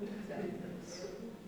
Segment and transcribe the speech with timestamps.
[0.00, 1.39] Yeah.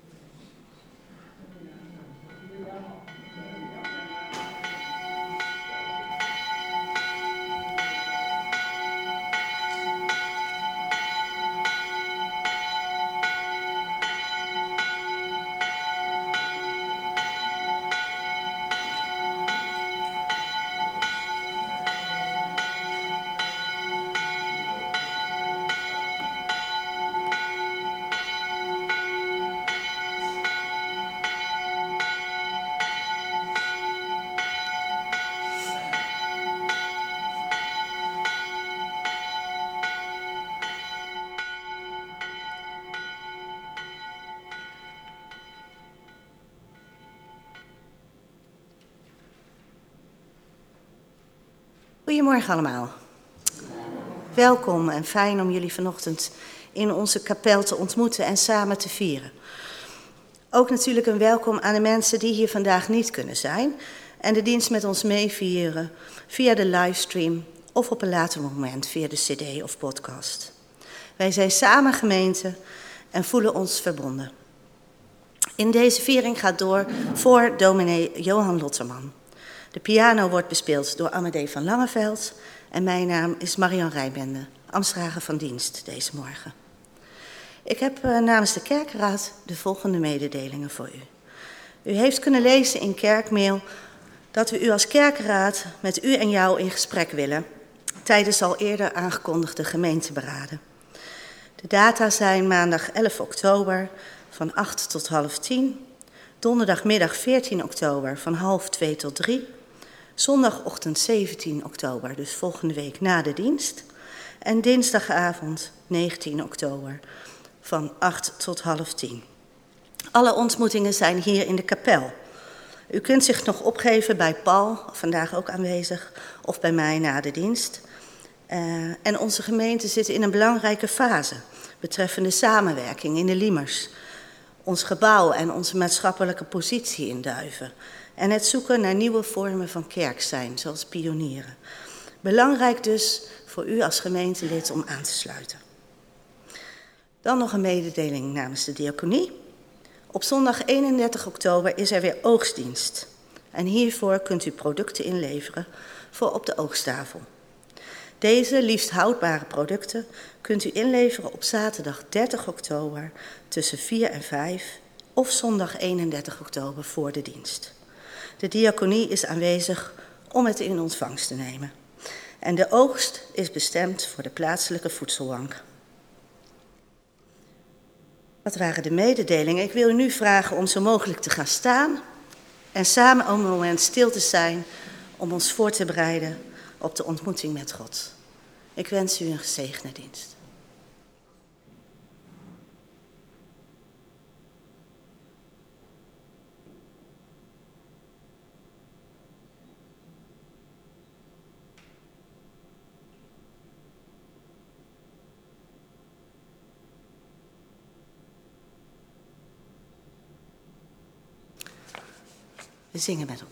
[52.32, 52.92] Goedemorgen allemaal.
[54.34, 56.30] Welkom en fijn om jullie vanochtend
[56.72, 59.32] in onze kapel te ontmoeten en samen te vieren.
[60.50, 63.74] Ook natuurlijk een welkom aan de mensen die hier vandaag niet kunnen zijn
[64.20, 65.90] en de dienst met ons meevieren
[66.26, 70.52] via de livestream of op een later moment via de CD of podcast.
[71.16, 72.54] Wij zijn samen gemeente
[73.10, 74.30] en voelen ons verbonden.
[75.56, 79.12] In deze viering gaat door voor dominee Johan Lotterman.
[79.72, 82.32] De piano wordt bespeeld door Amadee van Langeveld
[82.70, 86.52] en mijn naam is Marian Rijbende, ambtsdrager van dienst deze morgen.
[87.62, 91.00] Ik heb eh, namens de kerkraad de volgende mededelingen voor u.
[91.90, 93.60] U heeft kunnen lezen in kerkmail
[94.30, 97.46] dat we u als kerkraad met u en jou in gesprek willen
[98.02, 100.60] tijdens al eerder aangekondigde gemeenteberaden.
[101.54, 103.88] De data zijn maandag 11 oktober
[104.30, 105.86] van 8 tot half 10,
[106.38, 109.48] donderdagmiddag 14 oktober van half 2 tot 3
[110.14, 113.84] zondagochtend 17 oktober, dus volgende week na de dienst.
[114.38, 117.00] En dinsdagavond 19 oktober
[117.60, 119.22] van 8 tot half 10.
[120.10, 122.12] Alle ontmoetingen zijn hier in de kapel.
[122.90, 126.12] U kunt zich nog opgeven bij Paul, vandaag ook aanwezig,
[126.44, 127.80] of bij mij na de dienst.
[128.50, 128.58] Uh,
[129.02, 131.34] en onze gemeente zit in een belangrijke fase
[131.80, 133.88] betreffende samenwerking in de Liemers.
[134.64, 137.72] Ons gebouw en onze maatschappelijke positie in Duiven
[138.14, 141.56] en het zoeken naar nieuwe vormen van kerk zijn, zoals pionieren.
[142.20, 145.58] Belangrijk dus voor u als gemeentelid om aan te sluiten.
[147.20, 149.40] Dan nog een mededeling namens de diaconie.
[150.10, 153.06] Op zondag 31 oktober is er weer oogstdienst.
[153.50, 155.66] En hiervoor kunt u producten inleveren
[156.10, 157.20] voor op de oogstafel.
[158.18, 160.06] Deze liefst houdbare producten
[160.40, 163.12] kunt u inleveren op zaterdag 30 oktober
[163.48, 164.78] tussen 4 en 5
[165.12, 167.72] of zondag 31 oktober voor de dienst.
[168.42, 169.92] De diaconie is aanwezig
[170.32, 171.72] om het in ontvangst te nemen.
[172.38, 175.62] En de oogst is bestemd voor de plaatselijke voedselbank.
[178.42, 179.64] Wat waren de mededelingen?
[179.64, 182.00] Ik wil u nu vragen om zo mogelijk te gaan staan
[182.72, 184.64] en samen een moment stil te zijn
[185.16, 186.38] om ons voor te bereiden
[186.78, 188.12] op de ontmoeting met God.
[188.74, 190.36] Ik wens u een gezegende dienst.
[212.92, 213.42] We zingen met.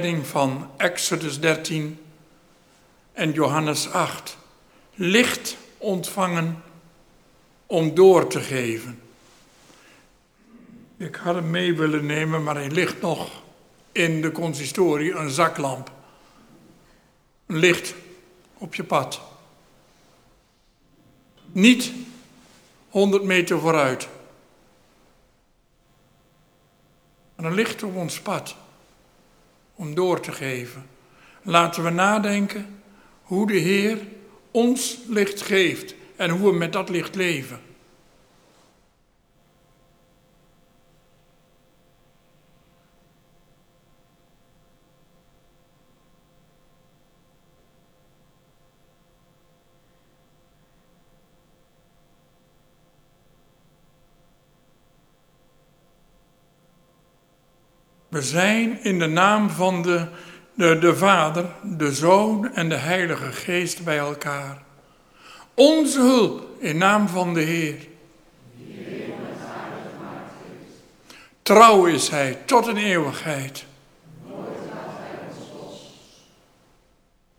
[0.00, 1.98] Van Exodus 13
[3.12, 4.36] en Johannes 8.
[4.94, 6.62] Licht ontvangen
[7.66, 9.02] om door te geven.
[10.96, 13.42] Ik had hem mee willen nemen, maar hij ligt nog
[13.92, 15.92] in de consistorie, een zaklamp.
[17.46, 17.94] Een licht
[18.58, 19.20] op je pad.
[21.46, 21.92] Niet
[22.88, 24.08] 100 meter vooruit.
[27.34, 28.60] Maar een licht op ons pad.
[29.82, 30.86] Om door te geven.
[31.42, 32.66] Laten we nadenken
[33.22, 33.98] hoe de Heer
[34.50, 37.60] ons licht geeft en hoe we met dat licht leven.
[58.12, 60.06] We zijn in de naam van de,
[60.54, 64.62] de, de Vader, de Zoon en de Heilige Geest bij elkaar.
[65.54, 67.86] Onze hulp in naam van de Heer.
[71.42, 73.64] Trouw is Hij tot een eeuwigheid.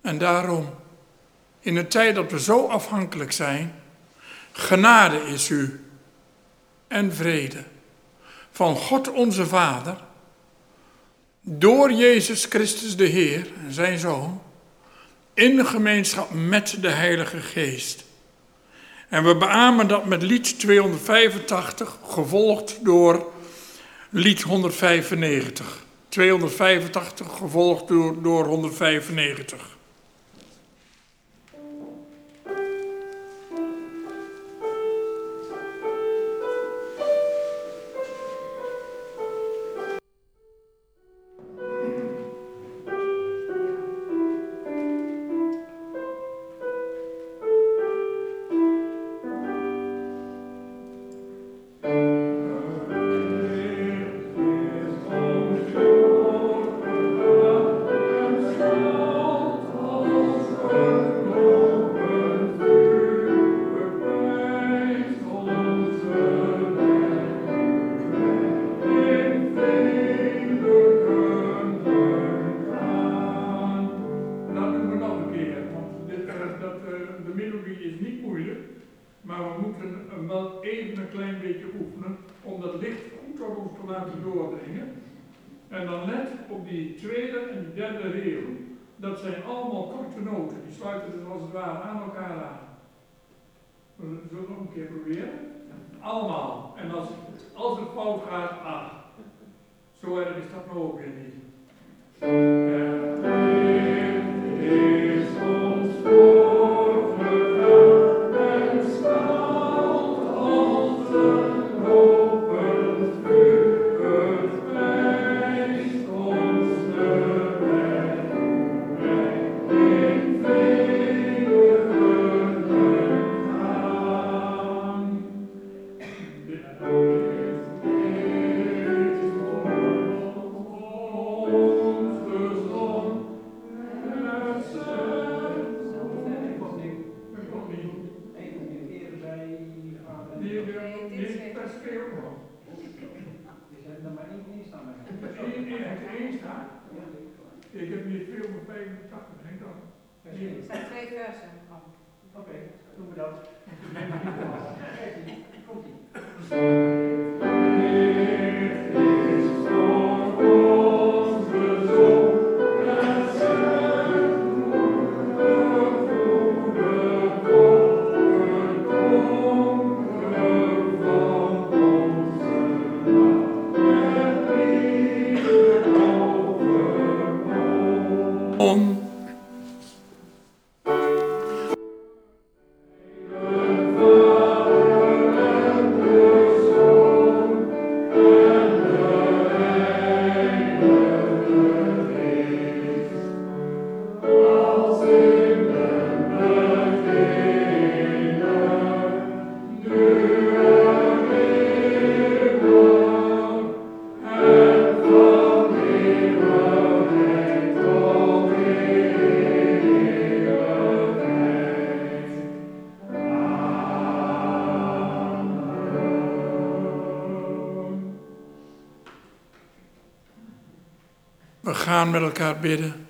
[0.01, 0.69] En daarom,
[1.59, 3.75] in een tijd dat we zo afhankelijk zijn,
[4.51, 5.85] genade is u
[6.87, 7.63] en vrede
[8.51, 9.97] van God onze Vader
[11.43, 14.41] door Jezus Christus de Heer, zijn Zoon,
[15.33, 18.03] in gemeenschap met de Heilige Geest.
[19.09, 23.31] En we beamen dat met lied 285, gevolgd door
[24.09, 25.85] lied 195.
[26.09, 29.77] 285 gevolgd door, door 195.
[80.33, 85.01] wel even een klein beetje oefenen om dat licht goed op ons te laten doordringen.
[85.67, 88.49] En dan let op die tweede en die derde regel.
[88.95, 92.59] Dat zijn allemaal korte noten, die sluiten dus als het ware aan elkaar aan.
[93.99, 95.31] Zullen we het nog een keer proberen?
[95.99, 96.75] Allemaal.
[96.77, 97.07] En als,
[97.53, 98.85] als het fout gaat, ah.
[100.01, 101.33] Zo erg is dat nou ook weer niet.
[102.19, 103.52] Eh.
[221.63, 223.07] We gaan met elkaar bidden.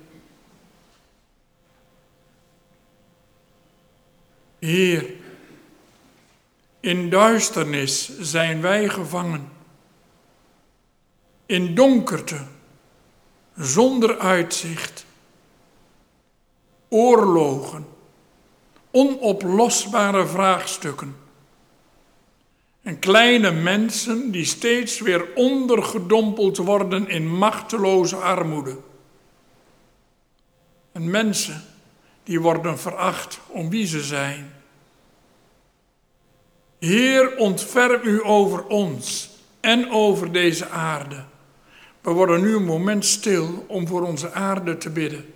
[4.59, 5.13] Heer,
[6.79, 9.51] in duisternis zijn wij gevangen.
[11.45, 12.45] In donkerte,
[13.55, 15.05] zonder uitzicht.
[16.89, 17.87] Oorlogen,
[18.91, 21.22] onoplosbare vraagstukken.
[22.83, 28.77] En kleine mensen die steeds weer ondergedompeld worden in machteloze armoede.
[30.91, 31.63] En mensen
[32.23, 34.53] die worden veracht om wie ze zijn.
[36.79, 41.23] Heer, ontferm u over ons en over deze aarde.
[42.01, 45.32] We worden nu een moment stil om voor onze aarde te bidden.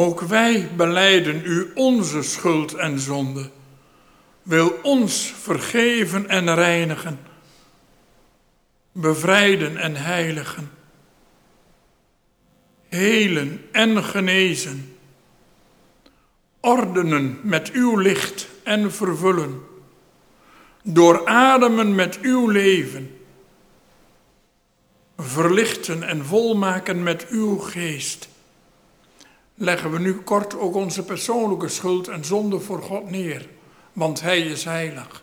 [0.00, 3.50] Ook wij beleiden u onze schuld en zonde.
[4.42, 7.18] Wil ons vergeven en reinigen,
[8.92, 10.70] bevrijden en heiligen,
[12.88, 14.96] helen en genezen,
[16.60, 19.60] ordenen met uw licht en vervullen,
[20.82, 23.20] doorademen met uw leven,
[25.16, 28.28] verlichten en volmaken met uw geest
[29.60, 33.48] leggen we nu kort ook onze persoonlijke schuld en zonde voor God neer,
[33.92, 35.22] want Hij is heilig.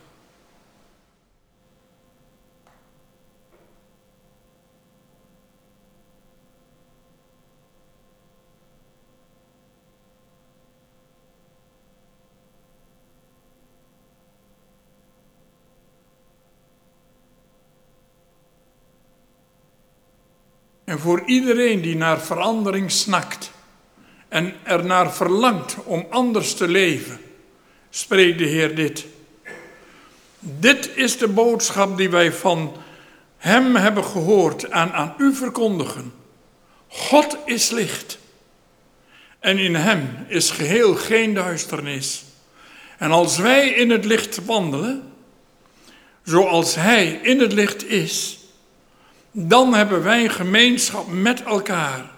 [20.84, 23.56] En voor iedereen die naar verandering snakt,
[24.28, 27.20] en ernaar verlangt om anders te leven,
[27.90, 29.06] spreekt de Heer dit.
[30.38, 32.76] Dit is de boodschap die wij van
[33.36, 36.12] Hem hebben gehoord en aan u verkondigen.
[36.88, 38.18] God is licht
[39.40, 42.24] en in Hem is geheel geen duisternis.
[42.98, 45.12] En als wij in het licht wandelen,
[46.24, 48.38] zoals Hij in het licht is,
[49.30, 52.16] dan hebben wij gemeenschap met elkaar.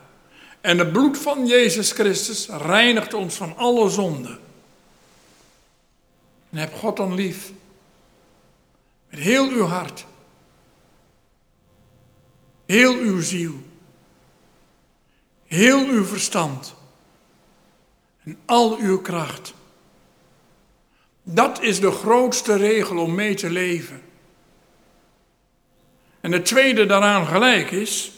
[0.60, 4.38] En het bloed van Jezus Christus reinigt ons van alle zonde.
[6.50, 7.52] En heb God dan lief.
[9.08, 10.06] Met heel uw hart.
[12.66, 13.54] Heel uw ziel.
[15.46, 16.74] Heel uw verstand.
[18.24, 19.54] En al uw kracht.
[21.22, 24.02] Dat is de grootste regel om mee te leven.
[26.20, 28.12] En de tweede daaraan gelijk is: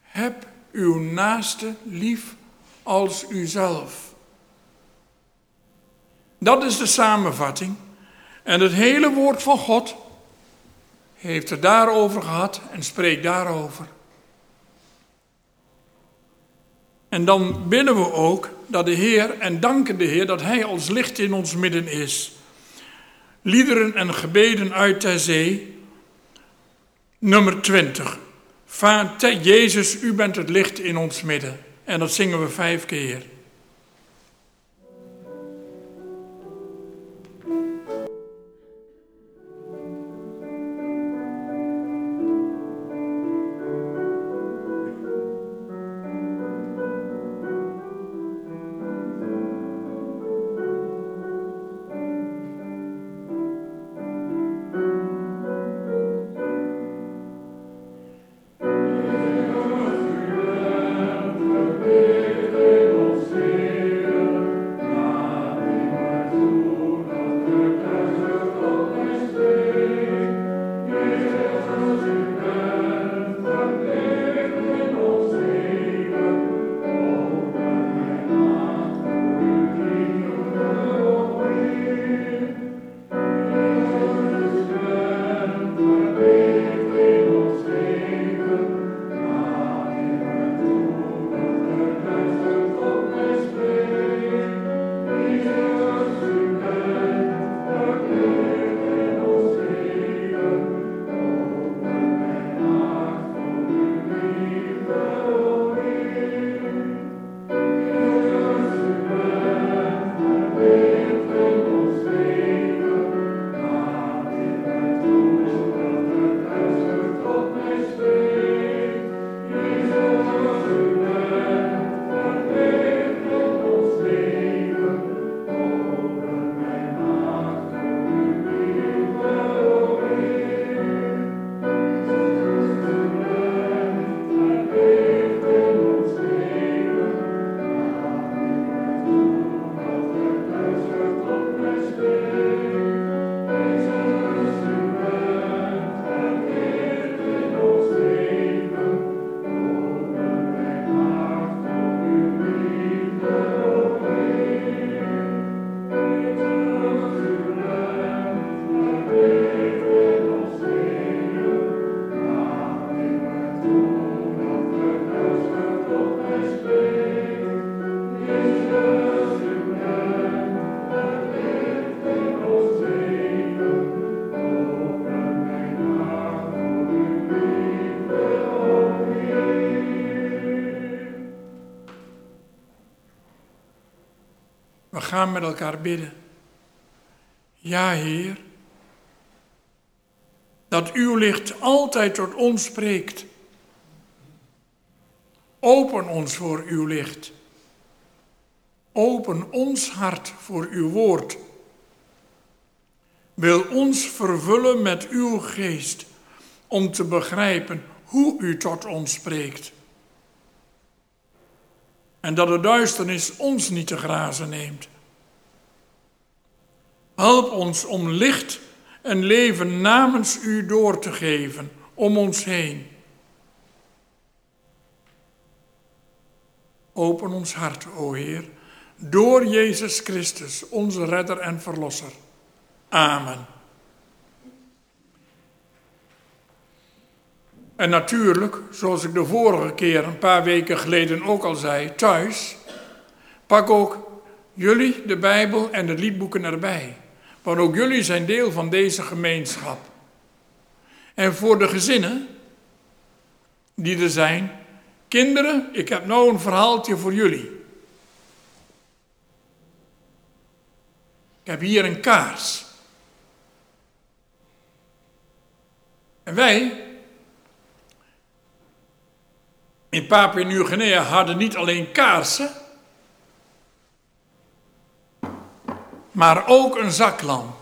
[0.00, 2.34] heb uw naaste lief
[2.82, 4.14] als uzelf.
[6.38, 7.74] Dat is de samenvatting.
[8.42, 9.94] En het hele woord van God
[11.14, 13.86] heeft het daarover gehad en spreekt daarover.
[17.08, 20.88] En dan bidden we ook dat de Heer en danken de Heer dat Hij als
[20.88, 22.32] licht in ons midden is.
[23.42, 25.78] Liederen en gebeden uit de zee,
[27.18, 28.18] nummer 20.
[28.76, 31.58] Vader Jezus, u bent het licht in ons midden.
[31.84, 33.22] En dat zingen we vijf keer.
[185.14, 186.12] Gaan met elkaar bidden.
[187.54, 188.40] Ja, Heer,
[190.68, 193.24] dat uw licht altijd tot ons spreekt.
[195.60, 197.32] Open ons voor uw licht.
[198.92, 201.36] Open ons hart voor uw woord.
[203.34, 206.06] Wil ons vervullen met uw geest
[206.66, 209.72] om te begrijpen hoe u tot ons spreekt.
[212.20, 214.88] En dat de duisternis ons niet te grazen neemt.
[217.24, 218.60] Help ons om licht
[219.02, 222.86] en leven namens u door te geven om ons heen.
[226.92, 228.44] Open ons hart, o Heer,
[228.96, 232.12] door Jezus Christus, onze redder en verlosser.
[232.88, 233.46] Amen.
[237.76, 242.56] En natuurlijk, zoals ik de vorige keer, een paar weken geleden ook al zei, thuis,
[243.46, 244.08] pak ook
[244.52, 247.02] jullie de Bijbel en de liedboeken erbij.
[247.44, 249.78] Want ook jullie zijn deel van deze gemeenschap.
[251.14, 252.28] En voor de gezinnen
[253.74, 254.52] die er zijn,
[255.08, 257.62] kinderen, ik heb nou een verhaaltje voor jullie.
[261.42, 262.64] Ik heb hier een kaars.
[266.22, 266.84] En wij
[269.88, 272.50] in Papua Nieuw-Guinea hadden niet alleen kaarsen,
[276.14, 277.56] maar ook een zaklamp.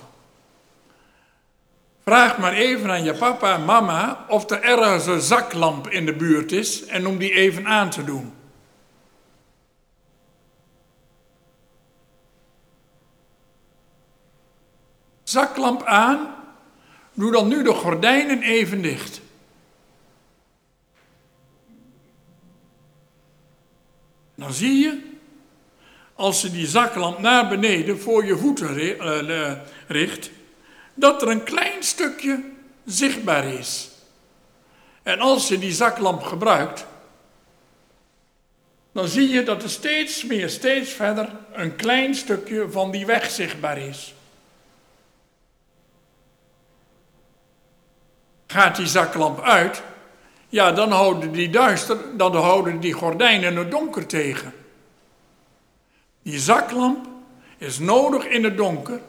[2.05, 6.15] Vraag maar even aan je papa en mama of er ergens een zaklamp in de
[6.15, 8.33] buurt is en om die even aan te doen.
[15.23, 16.35] Zaklamp aan,
[17.13, 19.21] doe dan nu de gordijnen even dicht.
[24.35, 25.12] Dan zie je
[26.23, 29.53] als je die zaklamp naar beneden voor je voeten eh,
[29.87, 30.31] richt,
[30.95, 32.45] dat er een klein stukje
[32.85, 33.91] zichtbaar is.
[35.03, 36.87] En als je die zaklamp gebruikt,
[38.93, 43.31] dan zie je dat er steeds meer, steeds verder een klein stukje van die weg
[43.31, 44.15] zichtbaar is.
[48.47, 49.83] Gaat die zaklamp uit,
[50.49, 54.62] ja, dan houden die duister, dan houden die gordijnen het donker tegen.
[56.23, 57.07] Die zaklamp
[57.59, 59.01] is nodig in het donker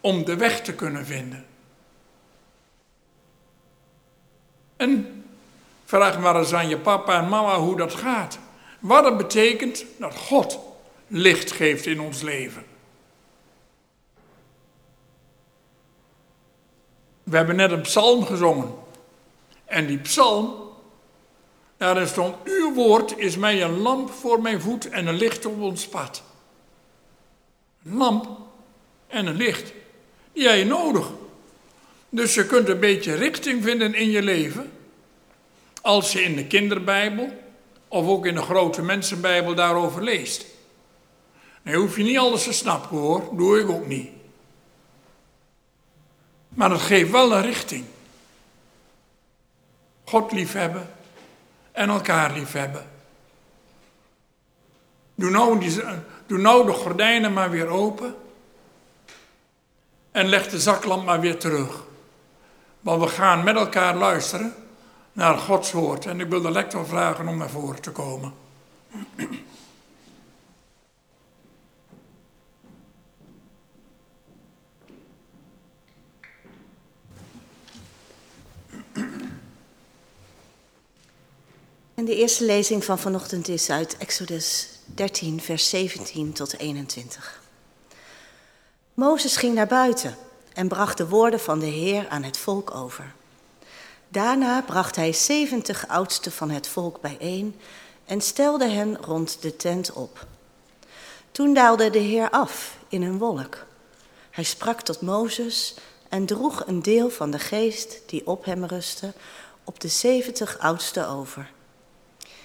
[0.00, 1.46] om de weg te kunnen vinden.
[4.76, 5.24] En
[5.84, 8.38] vraag maar eens aan je papa en mama hoe dat gaat.
[8.80, 10.58] Wat het betekent dat God
[11.06, 12.64] licht geeft in ons leven.
[17.22, 18.74] We hebben net een psalm gezongen.
[19.64, 20.54] En die psalm,
[21.76, 25.60] daarin stond, uw woord is mij een lamp voor mijn voet en een licht op
[25.60, 26.22] ons pad.
[27.90, 28.28] Lamp
[29.06, 29.72] en een licht,
[30.32, 31.10] die heb je nodig.
[32.08, 34.72] Dus je kunt een beetje richting vinden in je leven.
[35.80, 37.32] Als je in de kinderbijbel
[37.88, 40.46] of ook in de grote mensenbijbel daarover leest.
[41.62, 44.08] Dan hoef je niet alles te snappen hoor, doe ik ook niet.
[46.48, 47.84] Maar het geeft wel een richting.
[50.04, 50.90] God liefhebben
[51.72, 52.86] en elkaar liefhebben.
[55.14, 55.82] Doe nou, die,
[56.28, 58.14] doe nou de gordijnen maar weer open.
[60.10, 61.84] En leg de zaklamp maar weer terug.
[62.80, 64.54] Want we gaan met elkaar luisteren
[65.12, 66.06] naar Gods woord.
[66.06, 68.32] En ik wil de lector vragen om naar voren te komen.
[81.94, 87.40] En de eerste lezing van vanochtend is uit Exodus 13, vers 17 tot 21.
[88.94, 90.16] Mozes ging naar buiten
[90.52, 93.12] en bracht de woorden van de Heer aan het volk over.
[94.08, 97.60] Daarna bracht hij zeventig oudsten van het volk bijeen
[98.04, 100.26] en stelde hen rond de tent op.
[101.32, 103.66] Toen daalde de Heer af in een wolk.
[104.30, 105.74] Hij sprak tot Mozes
[106.08, 109.12] en droeg een deel van de geest die op hem rustte
[109.64, 111.50] op de zeventig oudsten over.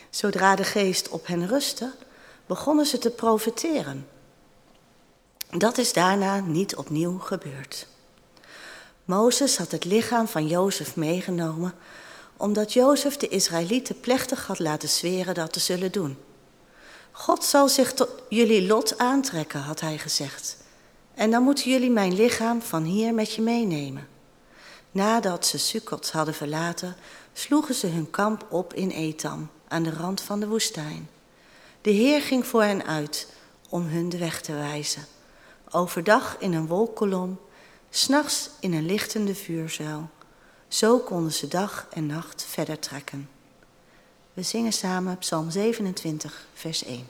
[0.10, 1.92] Zodra de geest op hen rustte,
[2.46, 4.08] begonnen ze te profeteren.
[5.50, 7.88] Dat is daarna niet opnieuw gebeurd.
[9.06, 11.74] Mozes had het lichaam van Jozef meegenomen,
[12.38, 16.18] omdat Jozef de Israëlieten plechtig had laten zweren dat te zullen doen.
[17.12, 20.58] God zal zich tot jullie lot aantrekken, had hij gezegd.
[21.14, 24.08] En dan moeten jullie mijn lichaam van hier met je meenemen.
[24.92, 26.96] Nadat ze Sukkot hadden verlaten,
[27.34, 31.10] sloegen ze hun kamp op in Etam, aan de rand van de woestijn.
[31.84, 33.28] De Heer ging voor hen uit
[33.70, 35.06] om hun de weg te wijzen.
[35.72, 37.40] Overdag in een wolkkolom,
[37.90, 40.10] s'nachts in een lichtende vuurzuil.
[40.68, 43.30] Zo konden ze dag en nacht verder trekken.
[44.34, 47.08] We zingen samen Psalm 27, vers 1.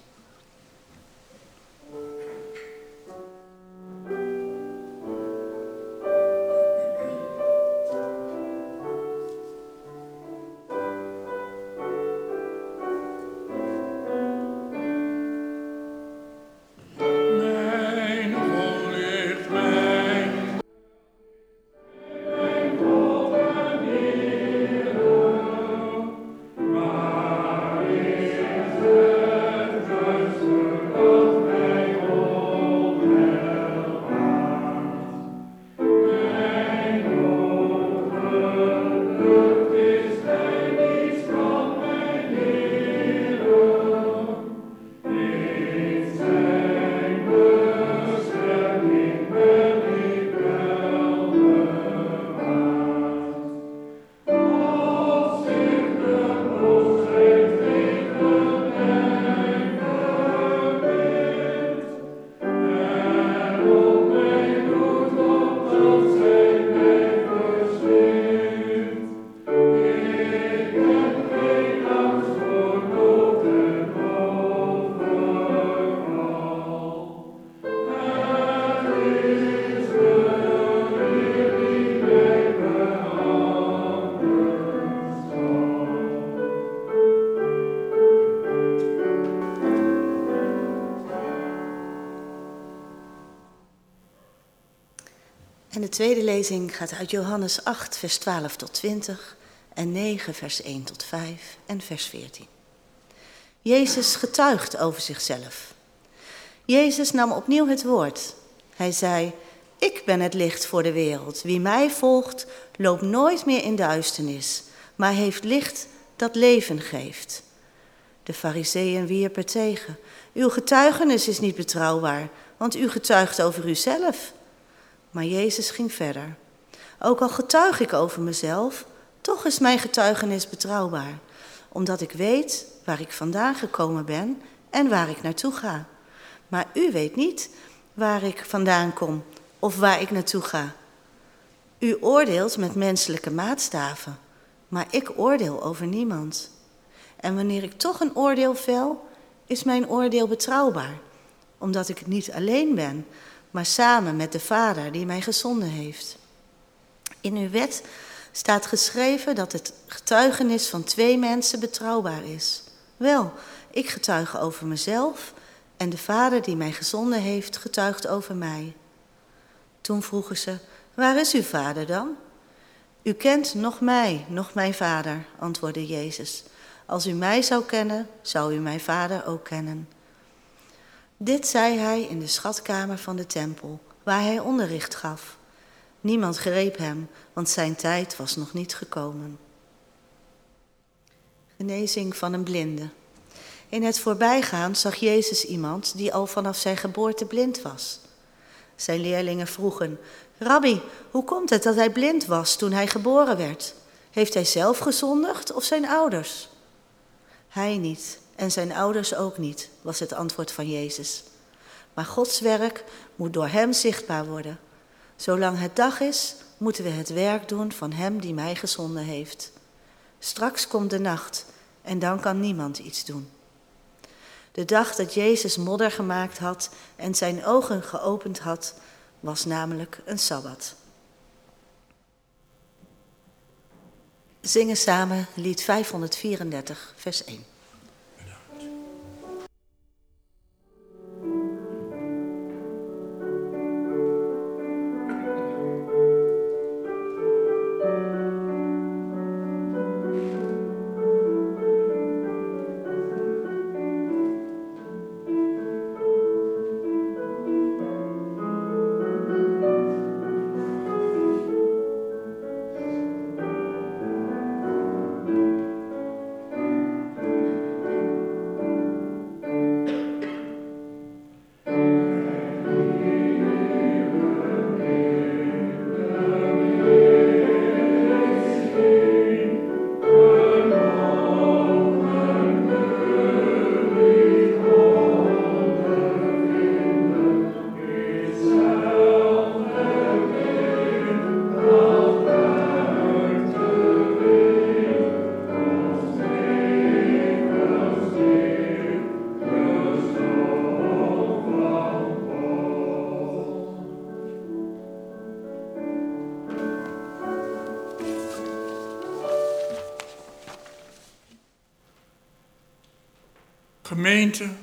[95.93, 99.37] Tweede lezing gaat uit Johannes 8, vers 12 tot 20
[99.73, 102.45] en 9, vers 1 tot 5 en vers 14.
[103.61, 105.73] Jezus getuigt over zichzelf.
[106.65, 108.35] Jezus nam opnieuw het woord.
[108.75, 109.33] Hij zei,
[109.77, 111.41] ik ben het licht voor de wereld.
[111.41, 112.45] Wie mij volgt,
[112.77, 114.63] loopt nooit meer in duisternis,
[114.95, 117.43] maar heeft licht dat leven geeft.
[118.23, 119.97] De fariseeën wierpen tegen.
[120.33, 124.33] Uw getuigenis is niet betrouwbaar, want u getuigt over uzelf.
[125.13, 126.35] Maar Jezus ging verder.
[126.99, 128.85] Ook al getuig ik over mezelf,
[129.21, 131.19] toch is mijn getuigenis betrouwbaar,
[131.69, 135.85] omdat ik weet waar ik vandaan gekomen ben en waar ik naartoe ga.
[136.47, 137.49] Maar u weet niet
[137.93, 139.23] waar ik vandaan kom
[139.59, 140.75] of waar ik naartoe ga.
[141.79, 144.19] U oordeelt met menselijke maatstaven,
[144.67, 146.49] maar ik oordeel over niemand.
[147.15, 149.07] En wanneer ik toch een oordeel vel,
[149.45, 150.97] is mijn oordeel betrouwbaar,
[151.57, 153.05] omdat ik niet alleen ben,
[153.53, 156.17] maar samen met de Vader die mij gezonden heeft.
[157.21, 157.83] In uw wet
[158.31, 162.63] staat geschreven dat het getuigenis van twee mensen betrouwbaar is.
[162.97, 163.33] Wel,
[163.71, 165.33] ik getuige over mezelf
[165.77, 168.75] en de Vader die mij gezonden heeft getuigt over mij.
[169.81, 170.57] Toen vroegen ze,
[170.93, 172.15] waar is uw Vader dan?
[173.03, 176.43] U kent nog mij, nog mijn Vader, antwoordde Jezus.
[176.85, 179.87] Als u mij zou kennen, zou u mijn Vader ook kennen.
[181.23, 185.37] Dit zei hij in de schatkamer van de tempel, waar hij onderricht gaf.
[186.01, 189.39] Niemand greep hem, want zijn tijd was nog niet gekomen.
[191.57, 192.89] Genezing van een blinde.
[193.69, 197.99] In het voorbijgaan zag Jezus iemand die al vanaf zijn geboorte blind was.
[198.75, 199.99] Zijn leerlingen vroegen:
[200.37, 200.81] Rabbi,
[201.11, 203.73] hoe komt het dat hij blind was toen hij geboren werd?
[204.11, 206.49] Heeft hij zelf gezondigd of zijn ouders?
[207.47, 211.23] Hij niet, en zijn ouders ook niet, was het antwoord van Jezus.
[211.93, 212.83] Maar Gods werk
[213.15, 214.59] moet door Hem zichtbaar worden.
[215.15, 219.51] Zolang het dag is, moeten we het werk doen van Hem die mij gezonden heeft.
[220.19, 221.45] Straks komt de nacht
[221.81, 223.29] en dan kan niemand iets doen.
[224.51, 228.73] De dag dat Jezus modder gemaakt had en zijn ogen geopend had,
[229.19, 230.75] was namelijk een sabbat.
[234.41, 237.52] Zingen samen lied 534, vers 1.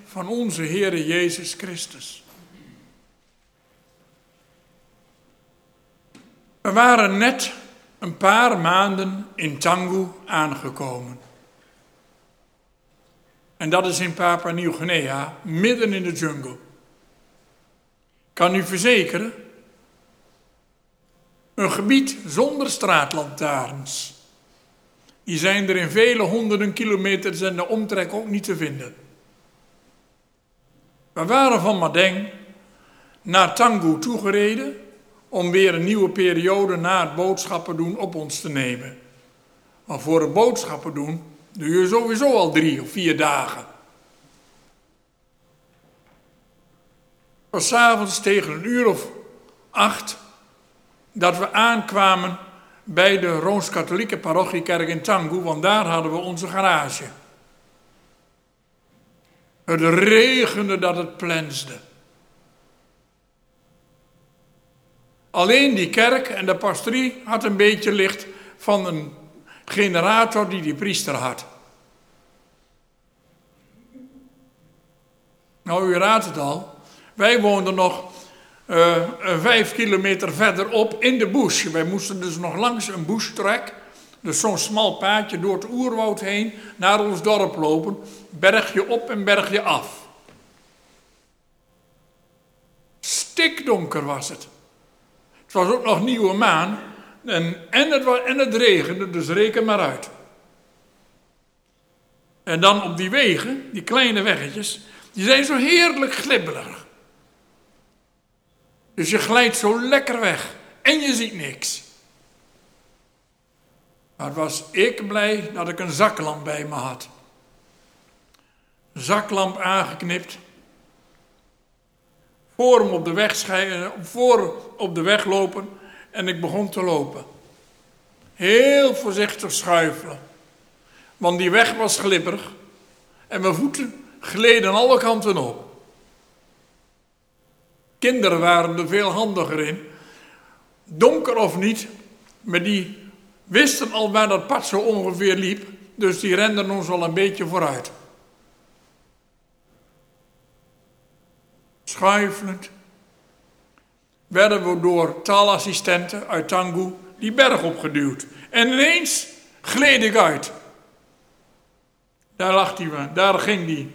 [0.05, 2.25] Van onze Heere Jezus Christus.
[6.61, 7.53] We waren net
[7.99, 11.19] een paar maanden in Tangu aangekomen.
[13.57, 16.57] En dat is in Papua Nieuw-Guinea, midden in de jungle.
[18.33, 19.33] Kan u verzekeren,
[21.55, 24.15] een gebied zonder straatlantaarns.
[25.25, 28.95] Die zijn er in vele honderden kilometers en de omtrek ook niet te vinden.
[31.21, 32.29] We waren van Madeng
[33.23, 34.77] naar Tangu toegereden
[35.29, 38.99] om weer een nieuwe periode na het boodschappen doen op ons te nemen.
[39.85, 43.65] Maar voor het boodschappen doen doe je sowieso al drie of vier dagen.
[47.51, 49.07] was s'avonds tegen een uur of
[49.71, 50.19] acht
[51.13, 52.39] dat we aankwamen
[52.85, 57.05] bij de Rooms-Katholieke parochiekerk in Tangu, want daar hadden we onze garage.
[59.71, 61.73] Het regende dat het plensde.
[65.31, 69.13] Alleen die kerk en de pastorie had een beetje licht van een
[69.65, 71.47] generator die die priester had.
[75.63, 76.75] Nou, u raadt het al.
[77.15, 78.05] Wij woonden nog
[78.67, 81.65] uh, vijf kilometer verderop in de bush.
[81.65, 83.75] Wij moesten dus nog langs een bushtrek,
[84.21, 87.99] dus zo'n smal paadje door het oerwoud heen, naar ons dorp lopen.
[88.31, 90.09] Bergje op en bergje af.
[93.01, 94.49] Stikdonker was het.
[95.45, 96.79] Het was ook nog nieuwe maan.
[97.25, 100.11] En, en, het, en het regende, dus reken maar uit.
[102.43, 104.81] En dan op die wegen, die kleine weggetjes,
[105.13, 106.87] die zijn zo heerlijk glibbelig.
[108.95, 111.83] Dus je glijdt zo lekker weg en je ziet niks.
[114.21, 117.09] Maar was ik blij dat ik een zaklamp bij me had.
[118.95, 120.39] Zaklamp aangeknipt.
[122.55, 123.47] Voor hem op de weg,
[124.03, 125.69] voor op de weg lopen
[126.11, 127.25] en ik begon te lopen.
[128.35, 130.21] Heel voorzichtig schuifelen.
[131.17, 132.53] Want die weg was glibberig
[133.29, 135.65] en mijn voeten gleden alle kanten op.
[137.99, 139.89] Kinderen waren er veel handiger in.
[140.85, 141.87] Donker of niet,
[142.41, 143.00] maar die
[143.51, 145.69] wisten al waar dat pad zo ongeveer liep.
[145.95, 147.91] Dus die renden ons al een beetje vooruit.
[151.85, 152.71] Schuifelend
[154.27, 158.27] werden we door taalassistenten uit Tangu die berg opgeduwd.
[158.51, 159.27] En ineens
[159.61, 160.53] gleed ik uit.
[162.37, 163.95] Daar lag die, daar ging die.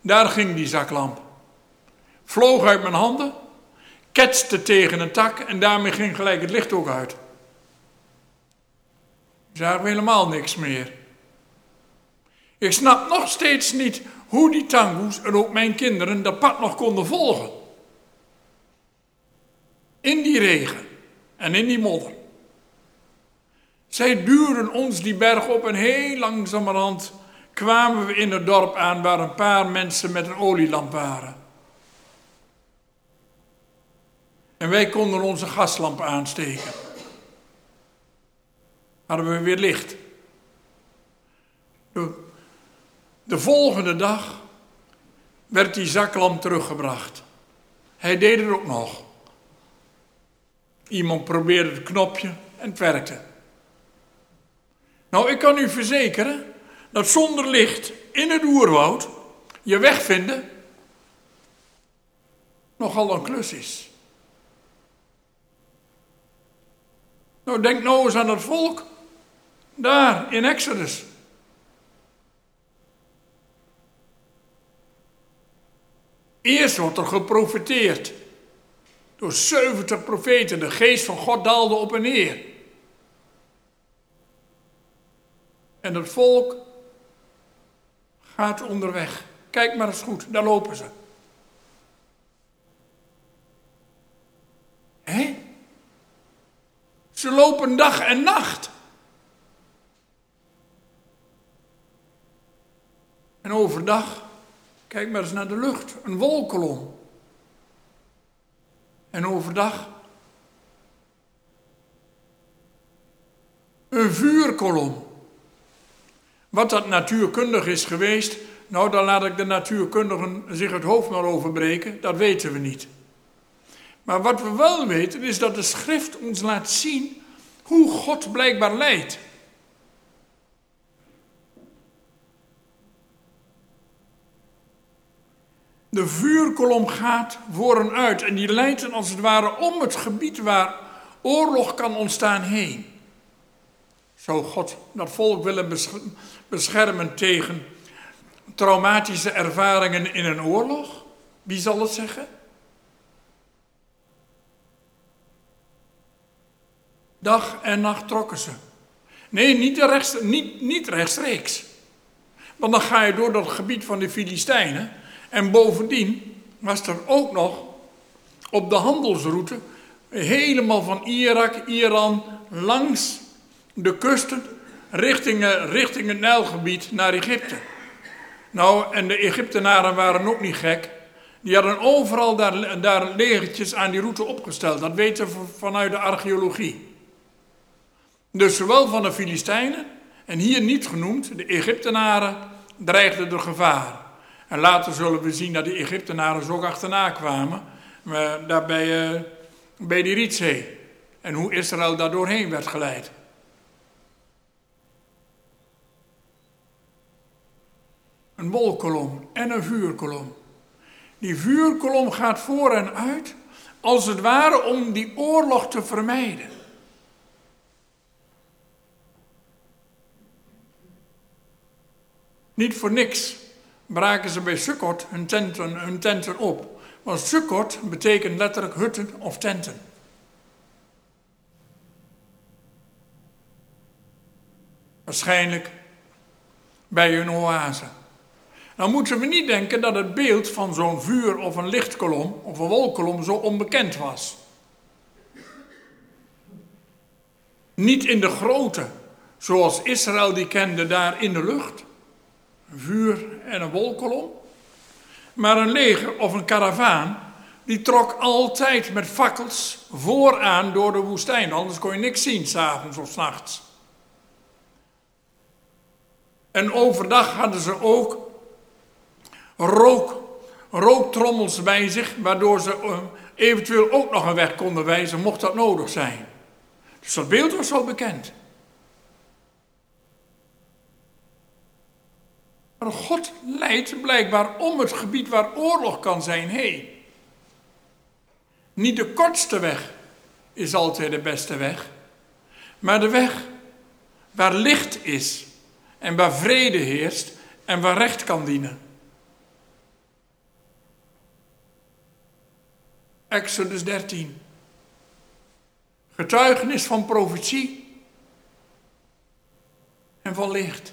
[0.00, 1.20] Daar ging die zaklamp
[2.30, 3.32] vloog uit mijn handen,
[4.12, 7.16] ketste tegen een tak en daarmee ging gelijk het licht ook uit.
[9.52, 10.92] Zagen we helemaal niks meer.
[12.58, 16.74] Ik snap nog steeds niet hoe die tangoes en ook mijn kinderen dat pad nog
[16.74, 17.50] konden volgen.
[20.00, 20.86] In die regen
[21.36, 22.12] en in die modder.
[23.88, 27.12] Zij duurden ons die berg op en heel langzamerhand
[27.52, 31.36] kwamen we in het dorp aan waar een paar mensen met een olielamp waren.
[34.56, 36.72] En wij konden onze gaslamp aansteken.
[39.10, 39.96] Hadden we weer licht.
[43.22, 44.40] De volgende dag
[45.46, 47.22] werd die zaklamp teruggebracht.
[47.96, 49.02] Hij deed het ook nog.
[50.88, 53.20] Iemand probeerde het knopje en het werkte.
[55.08, 56.52] Nou, ik kan u verzekeren
[56.90, 59.08] dat zonder licht in het oerwoud
[59.62, 60.50] je weg vinden
[62.76, 63.90] nogal een klus is.
[67.44, 68.88] Nou, denk nou eens aan het volk.
[69.80, 71.04] Daar, in Exodus.
[76.40, 78.12] Eerst wordt er geprofeteerd.
[79.16, 80.60] Door 70 profeten.
[80.60, 82.40] De geest van God daalde op en neer.
[85.80, 86.56] En het volk
[88.20, 89.24] gaat onderweg.
[89.50, 90.84] Kijk maar eens goed, daar lopen ze.
[95.02, 95.36] Hé?
[97.12, 98.70] Ze lopen dag en nacht.
[103.50, 104.22] En overdag,
[104.88, 106.94] kijk maar eens naar de lucht, een wolkolom.
[109.10, 109.88] En overdag
[113.88, 115.06] een vuurkolom.
[116.48, 118.36] Wat dat natuurkundig is geweest,
[118.66, 122.86] nou dan laat ik de natuurkundigen zich het hoofd maar overbreken, dat weten we niet.
[124.02, 127.22] Maar wat we wel weten is dat de schrift ons laat zien
[127.62, 129.18] hoe God blijkbaar leidt.
[135.90, 140.38] De vuurkolom gaat voor en uit en die leidt als het ware om het gebied
[140.38, 140.74] waar
[141.22, 142.86] oorlog kan ontstaan heen.
[144.14, 145.78] Zou God dat volk willen
[146.48, 147.66] beschermen tegen
[148.54, 151.04] traumatische ervaringen in een oorlog?
[151.42, 152.26] Wie zal het zeggen?
[157.18, 158.50] Dag en nacht trokken ze.
[159.28, 161.64] Nee, niet, rechts, niet, niet rechtstreeks.
[162.56, 164.92] Want dan ga je door dat gebied van de Filistijnen.
[165.30, 167.62] En bovendien was er ook nog
[168.50, 169.58] op de handelsroute,
[170.08, 173.20] helemaal van Irak, Iran, langs
[173.74, 174.42] de kusten,
[174.90, 177.54] richting, richting het Nijlgebied naar Egypte.
[178.50, 180.90] Nou, en de Egyptenaren waren ook niet gek.
[181.40, 184.80] Die hadden overal daar, daar legertjes aan die route opgesteld.
[184.80, 186.88] Dat weten we vanuit de archeologie.
[188.32, 189.86] Dus zowel van de Filistijnen,
[190.24, 192.36] en hier niet genoemd, de Egyptenaren,
[192.76, 194.09] dreigden er gevaar.
[194.50, 197.62] En later zullen we zien dat die Egyptenaren ook achterna kwamen,
[198.46, 199.20] daar bij, uh,
[199.76, 200.78] bij die Rietzee.
[201.20, 203.10] En hoe Israël daar doorheen werd geleid.
[208.34, 210.34] Een wolkolom en een vuurkolom.
[211.18, 213.34] Die vuurkolom gaat voor en uit,
[213.80, 216.48] als het ware om die oorlog te vermijden.
[222.54, 223.39] Niet voor niks
[223.92, 226.80] braken ze bij Sukkot hun tenten, hun tenten op.
[227.02, 229.80] Want Sukkot betekent letterlijk hutten of tenten.
[235.04, 235.70] Waarschijnlijk
[236.88, 237.84] bij een oase.
[238.76, 242.58] Nou moeten we niet denken dat het beeld van zo'n vuur of een lichtkolom of
[242.58, 244.36] een wolkolom zo onbekend was.
[247.74, 248.86] Niet in de grootte,
[249.38, 251.84] zoals Israël die kende daar in de lucht
[252.76, 254.30] vuur en een wolkolom.
[255.32, 257.32] Maar een leger of een karavaan,
[257.64, 261.52] die trok altijd met fakkels vooraan door de woestijn.
[261.52, 263.62] Anders kon je niks zien, s'avonds of s'nachts.
[266.50, 268.18] En overdag hadden ze ook
[269.56, 270.22] rook,
[270.70, 272.98] rooktrommels bij zich, waardoor ze eh,
[273.34, 276.26] eventueel ook nog een weg konden wijzen, mocht dat nodig zijn.
[277.00, 278.32] Dus dat beeld was al bekend.
[282.80, 286.88] Maar God leidt blijkbaar om het gebied waar oorlog kan zijn heen.
[288.74, 289.92] Niet de kortste weg
[290.52, 291.90] is altijd de beste weg,
[292.78, 293.46] maar de weg
[294.30, 295.46] waar licht is
[295.98, 297.32] en waar vrede heerst
[297.64, 298.78] en waar recht kan dienen.
[303.28, 304.40] Exodus 13.
[306.14, 308.00] Getuigenis van profetie
[310.22, 310.92] en van licht.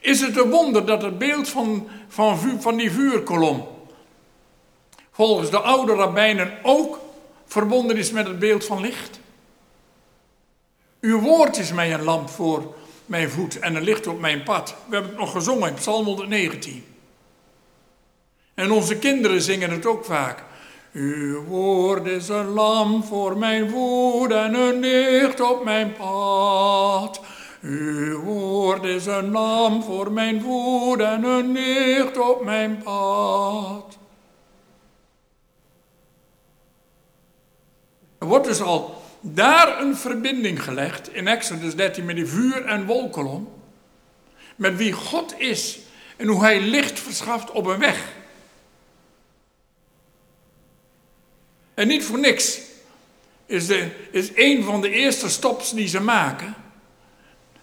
[0.00, 3.68] Is het een wonder dat het beeld van, van, van die vuurkolom
[5.10, 6.98] volgens de oude rabbijnen ook
[7.46, 9.20] verbonden is met het beeld van licht?
[11.00, 12.74] Uw woord is mij een lamp voor
[13.06, 14.74] mijn voet en een licht op mijn pad.
[14.86, 16.84] We hebben het nog gezongen in Psalm 119.
[18.54, 20.44] En onze kinderen zingen het ook vaak.
[20.92, 27.20] Uw woord is een lamp voor mijn voet en een licht op mijn pad.
[27.60, 33.98] Uw woord is een lamp voor mijn voet en een licht op mijn pad.
[38.18, 42.86] Er wordt dus al daar een verbinding gelegd in Exodus 13 met die vuur- en
[42.86, 43.52] wolkolom.
[44.56, 45.78] Met wie God is
[46.16, 48.12] en hoe hij licht verschaft op een weg.
[51.74, 52.60] En niet voor niks
[53.46, 56.54] is, de, is een van de eerste stops die ze maken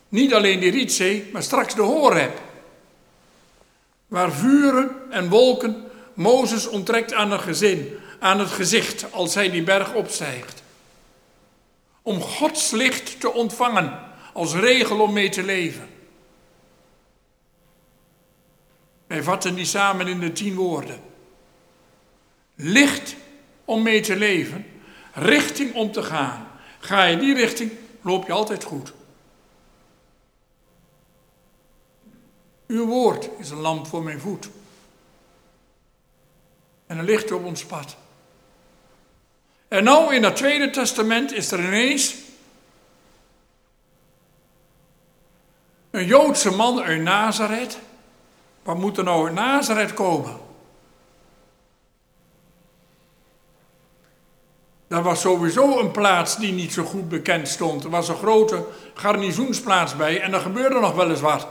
[0.09, 2.41] niet alleen die Rietzee, maar straks de Horeb.
[4.07, 9.63] Waar vuren en wolken Mozes onttrekt aan een gezin, aan het gezicht als hij die
[9.63, 10.63] berg opstijgt.
[12.01, 13.99] Om Gods licht te ontvangen
[14.33, 15.89] als regel om mee te leven.
[19.07, 20.99] Wij vatten die samen in de tien woorden.
[22.55, 23.15] Licht
[23.65, 24.65] om mee te leven,
[25.13, 26.47] richting om te gaan.
[26.79, 28.93] Ga je die richting, loop je altijd goed.
[32.67, 34.49] Uw woord is een lamp voor mijn voet.
[36.87, 37.95] En een licht op ons pad.
[39.67, 42.15] En nou in het Tweede Testament is er ineens
[45.91, 47.77] een Joodse man uit Nazareth.
[48.63, 50.37] Waar moet er nou uit Nazareth komen?
[54.87, 57.83] Dat was sowieso een plaats die niet zo goed bekend stond.
[57.83, 61.47] Er was een grote garnizoensplaats bij en er gebeurde nog wel eens wat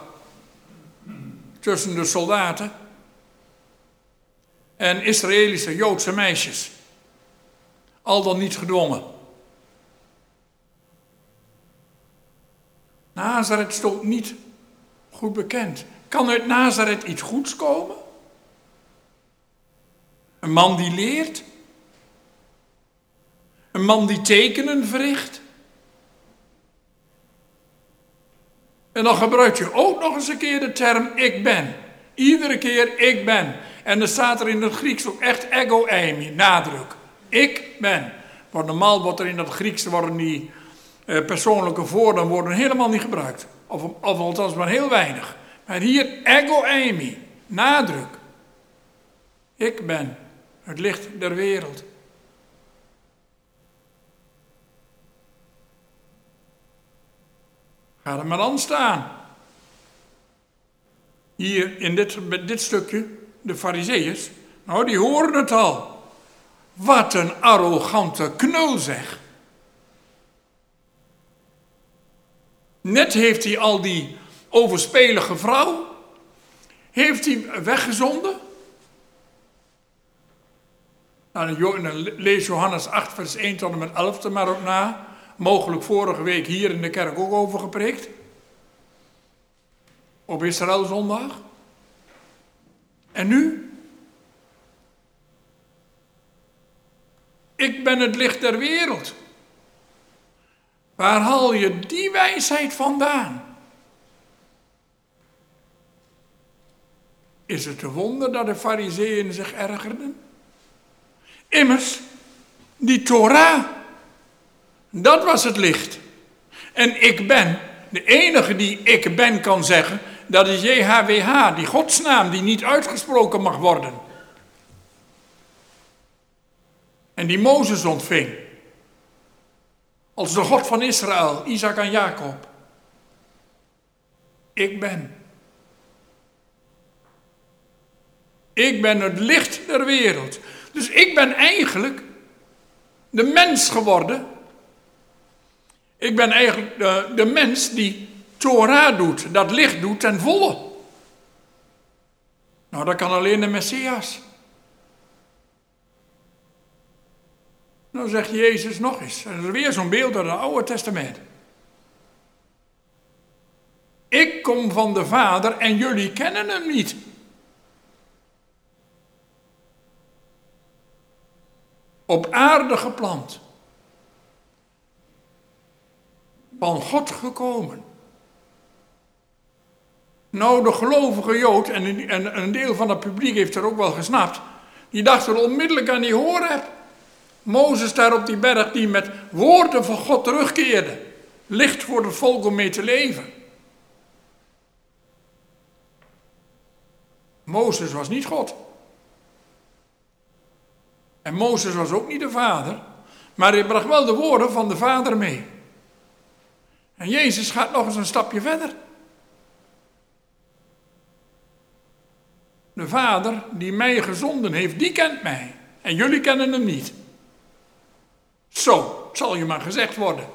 [1.67, 2.73] tussen de soldaten.
[4.77, 6.71] en Israëlische Joodse meisjes.
[8.03, 9.03] Al dan niet gedwongen.
[13.13, 14.35] Nazareth stond niet
[15.11, 15.85] goed bekend.
[16.09, 17.97] Kan uit Nazareth iets goeds komen?
[20.39, 21.43] Een man die leert?
[23.73, 25.41] Een man die tekenen verricht?
[28.97, 31.75] En dan gebruik je ook nog eens een keer de term ik ben.
[32.15, 33.55] Iedere keer ik ben.
[33.85, 36.97] En dan staat er in het Grieks ook echt ego eimi, nadruk.
[37.29, 38.13] Ik ben.
[38.51, 40.51] Want normaal wordt er in het Grieks worden die
[41.05, 43.47] eh, persoonlijke woorden worden helemaal niet gebruikt.
[43.67, 45.37] Of, althans maar heel weinig.
[45.67, 48.09] Maar hier ego eimi, nadruk.
[49.57, 50.19] Ik ben
[50.63, 51.85] het licht der wereld.
[58.07, 59.13] Ga er maar aan staan.
[61.37, 63.07] Hier in dit, dit stukje,
[63.41, 64.31] de fariseeërs,
[64.65, 66.03] nou die horen het al.
[66.73, 69.19] Wat een arrogante knul zeg.
[72.81, 74.17] Net heeft hij al die
[74.49, 75.97] overspelige vrouw,
[76.91, 78.37] heeft hij weggezonden.
[81.33, 85.07] Nou, lees Johannes 8, vers 1 tot en met 11 er maar op na.
[85.37, 88.09] Mogelijk vorige week hier in de kerk ook over geprikt.
[90.25, 91.41] Op Israëlzondag.
[93.13, 93.71] En nu?
[97.57, 99.15] Ik ben het licht der wereld.
[100.95, 103.57] Waar haal je die wijsheid vandaan?
[107.47, 110.21] Is het een wonder dat de fariseeën zich ergerden?
[111.49, 112.01] Immers,
[112.77, 113.65] die Torah,
[114.91, 115.99] dat was het licht.
[116.73, 117.59] En ik ben,
[117.89, 123.43] de enige die ik ben kan zeggen, dat is JHWH, die godsnaam die niet uitgesproken
[123.43, 123.93] mag worden.
[127.15, 128.35] En die Mozes ontving.
[130.15, 132.49] Als de God van Israël, Isaac en Jacob.
[134.53, 135.17] Ik ben.
[138.53, 140.39] Ik ben het licht der wereld.
[140.73, 142.03] Dus ik ben eigenlijk
[143.11, 144.27] de mens geworden.
[145.99, 150.65] Ik ben eigenlijk de, de mens die Torah doet, dat licht doet ten volle.
[152.69, 154.21] Nou, dat kan alleen de Messias.
[157.91, 159.25] Nou zegt Jezus nog eens.
[159.25, 161.21] Er is weer zo'n beeld uit het Oude Testament.
[164.09, 166.97] Ik kom van de Vader en jullie kennen hem niet.
[172.05, 173.41] Op aarde geplant.
[176.59, 177.85] Van God gekomen.
[180.31, 184.41] Nou, de gelovige Jood, en een, deel van het publiek heeft er ook wel gesnapt,
[184.91, 186.65] die dachten onmiddellijk aan die Horeb.
[187.43, 191.01] Mozes daar op die berg die met woorden van God terugkeerde.
[191.47, 193.25] Licht voor het volk om mee te leven.
[197.45, 198.55] Mozes was niet God.
[201.23, 202.81] En Mozes was ook niet de vader.
[203.35, 205.45] Maar hij bracht wel de woorden van de vader mee.
[206.97, 208.75] En Jezus gaat nog eens een stapje verder.
[212.73, 215.55] De vader die mij gezonden heeft, die kent mij.
[215.81, 216.93] En jullie kennen hem niet.
[218.49, 220.29] Zo, zal je maar gezegd worden.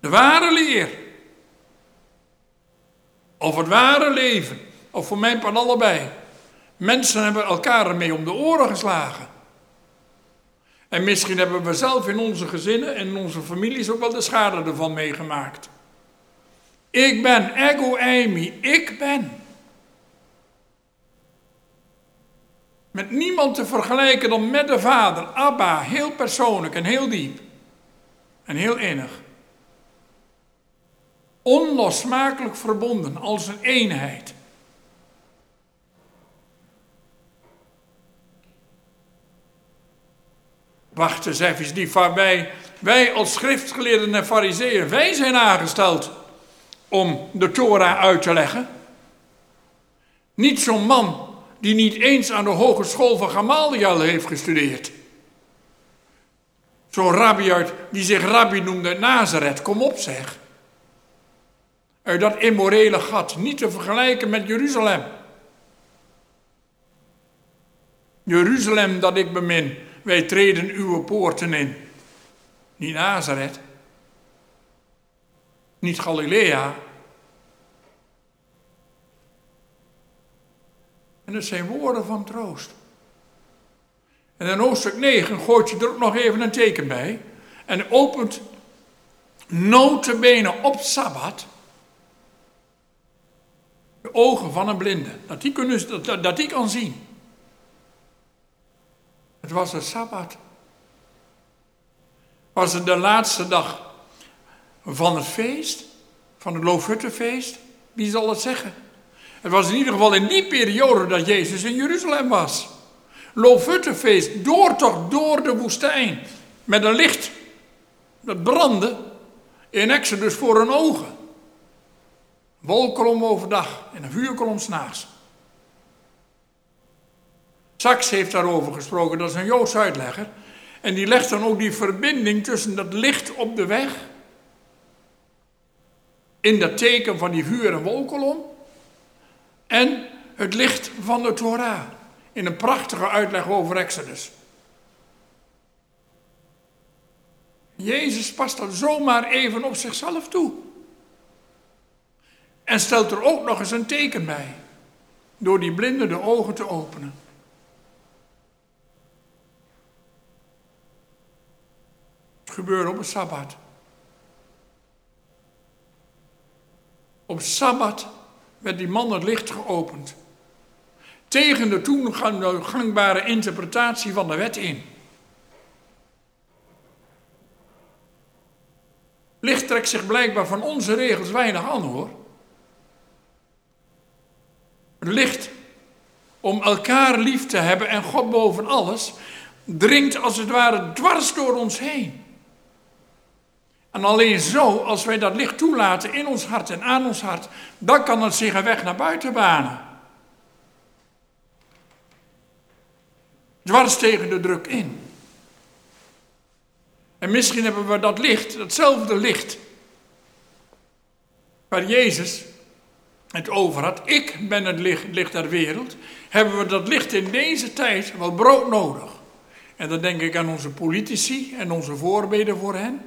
[0.00, 0.90] De ware leer.
[3.38, 4.58] Of het ware leven.
[4.90, 6.10] Of voor mij van allebei.
[6.76, 9.28] Mensen hebben elkaar ermee om de oren geslagen.
[10.88, 14.20] En misschien hebben we zelf in onze gezinnen en in onze families ook wel de
[14.20, 15.68] schade ervan meegemaakt.
[16.90, 19.40] Ik ben ego eimi, ik ben.
[22.90, 27.40] Met niemand te vergelijken dan met de Vader, Abba, heel persoonlijk en heel diep.
[28.44, 29.10] En heel innig.
[31.42, 34.34] Onlosmakelijk verbonden als een eenheid.
[40.98, 46.10] Wacht eens even, die wij, wij als schriftgeleerden en fariseeën, wij zijn aangesteld
[46.88, 48.68] om de Torah uit te leggen.
[50.34, 54.90] Niet zo'n man die niet eens aan de hogeschool van Gamaliel heeft gestudeerd.
[56.88, 60.38] Zo'n rabbi uit, die zich rabbi noemde Nazareth, kom op zeg.
[62.02, 65.02] Uit dat immorele gat, niet te vergelijken met Jeruzalem.
[68.22, 69.76] Jeruzalem dat ik bemin,
[70.08, 71.76] wij treden uw poorten in.
[72.76, 73.60] Niet Nazareth.
[75.78, 76.74] Niet Galilea.
[81.24, 82.74] En het zijn woorden van troost.
[84.36, 87.20] En in hoofdstuk 9 gooit je er ook nog even een teken bij.
[87.66, 88.40] En opent
[89.46, 91.46] notenbenen op Sabbat
[94.00, 95.10] de ogen van een blinde.
[95.26, 97.07] Dat die, kunnen, dat, dat die kan zien.
[99.48, 100.36] Het was een Sabbat.
[102.52, 103.92] Was het de laatste dag
[104.84, 105.84] van het feest?
[106.38, 107.58] Van het Loofhuttenfeest?
[107.92, 108.74] Wie zal het zeggen?
[109.40, 112.68] Het was in ieder geval in die periode dat Jezus in Jeruzalem was.
[113.32, 114.44] Loofhuttenfeest,
[114.78, 116.18] toch door de woestijn.
[116.64, 117.30] Met een licht
[118.20, 118.96] dat brandde
[119.70, 121.16] in Exodus voor hun ogen.
[122.58, 125.06] Wolkolom overdag en een vuurkolom s'nachts.
[127.80, 130.28] Sachs heeft daarover gesproken, dat is een Joods uitlegger.
[130.80, 134.06] En die legt dan ook die verbinding tussen dat licht op de weg,
[136.40, 138.44] in dat teken van die vuur- en wolkolom,
[139.66, 141.80] en het licht van de Torah,
[142.32, 144.30] in een prachtige uitleg over Exodus.
[147.76, 150.52] Jezus past dat zomaar even op zichzelf toe.
[152.64, 154.54] En stelt er ook nog eens een teken bij.
[155.36, 157.26] Door die blinde de ogen te openen.
[162.58, 163.56] Het gebeurde op een Sabbat.
[167.26, 168.06] Op Sabbat
[168.58, 170.14] werd die man het licht geopend.
[171.28, 172.14] Tegen de toen
[172.64, 174.82] gangbare interpretatie van de wet in.
[179.40, 182.10] Licht trekt zich blijkbaar van onze regels weinig aan hoor.
[184.98, 185.50] Licht
[186.40, 189.12] om elkaar lief te hebben en God boven alles,
[189.64, 192.26] dringt als het ware dwars door ons heen.
[193.90, 197.48] En alleen zo, als wij dat licht toelaten in ons hart en aan ons hart,
[197.78, 199.78] dan kan het zich een weg naar buiten banen.
[203.64, 205.00] Dwars tegen de druk in.
[207.18, 209.58] En misschien hebben we dat licht, datzelfde licht,
[211.68, 212.44] waar Jezus
[213.30, 214.00] het over had.
[214.04, 215.96] Ik ben het licht, licht der wereld.
[216.28, 219.10] Hebben we dat licht in deze tijd wel brood nodig?
[219.76, 223.00] En dan denk ik aan onze politici en onze voorbeden voor hen,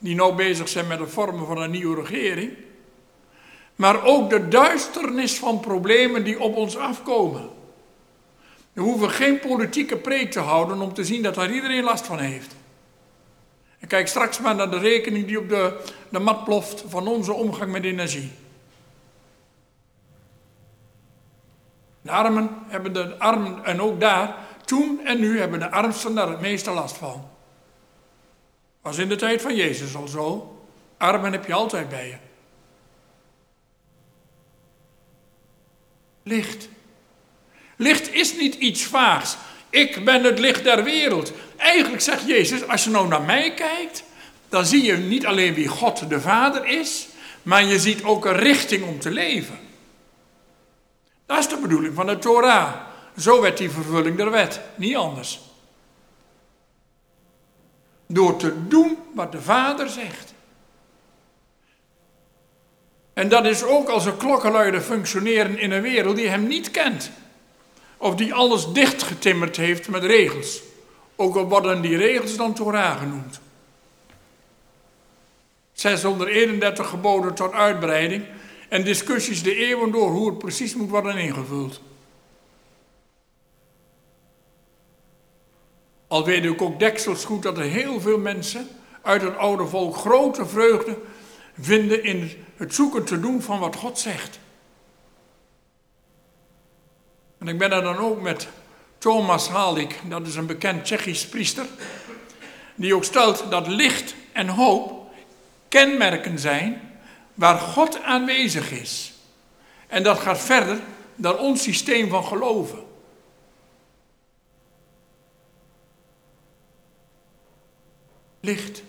[0.00, 2.52] die nou bezig zijn met het vormen van een nieuwe regering.
[3.76, 7.48] Maar ook de duisternis van problemen die op ons afkomen.
[8.72, 12.18] We hoeven geen politieke preek te houden om te zien dat daar iedereen last van
[12.18, 12.56] heeft.
[13.78, 17.32] En kijk straks maar naar de rekening die op de, de mat ploft van onze
[17.32, 18.30] omgang met energie.
[22.02, 26.28] De armen hebben de armen, en ook daar, toen en nu hebben de armsten daar
[26.28, 27.29] het meeste last van.
[28.82, 30.56] Was in de tijd van Jezus al zo.
[30.96, 32.16] Armen heb je altijd bij je.
[36.22, 36.68] Licht.
[37.76, 39.36] Licht is niet iets vaags.
[39.70, 41.32] Ik ben het licht der wereld.
[41.56, 44.04] Eigenlijk zegt Jezus, als je nou naar mij kijkt,
[44.48, 47.08] dan zie je niet alleen wie God de Vader is,
[47.42, 49.58] maar je ziet ook een richting om te leven.
[51.26, 52.74] Dat is de bedoeling van de Torah.
[53.18, 55.40] Zo werd die vervulling der wet, niet anders.
[58.12, 60.34] Door te doen wat de Vader zegt.
[63.12, 67.10] En dat is ook als een klokkenluider functioneren in een wereld die hem niet kent.
[67.96, 70.62] Of die alles dichtgetimmerd heeft met regels.
[71.16, 73.40] Ook al worden die regels dan Torah genoemd.
[75.72, 78.24] 631 geboden tot uitbreiding
[78.68, 81.80] en discussies de eeuwen door hoe het precies moet worden ingevuld.
[86.10, 88.68] Al weet ik ook deksels goed dat er heel veel mensen
[89.02, 90.98] uit het oude volk grote vreugde
[91.60, 94.38] vinden in het zoeken te doen van wat God zegt.
[97.38, 98.48] En ik ben er dan ook met
[98.98, 101.66] Thomas Halik, dat is een bekend Tsjechisch priester,
[102.74, 105.10] die ook stelt dat licht en hoop
[105.68, 106.98] kenmerken zijn
[107.34, 109.12] waar God aanwezig is.
[109.86, 110.80] En dat gaat verder
[111.14, 112.89] dan ons systeem van geloven.
[118.40, 118.82] Licht.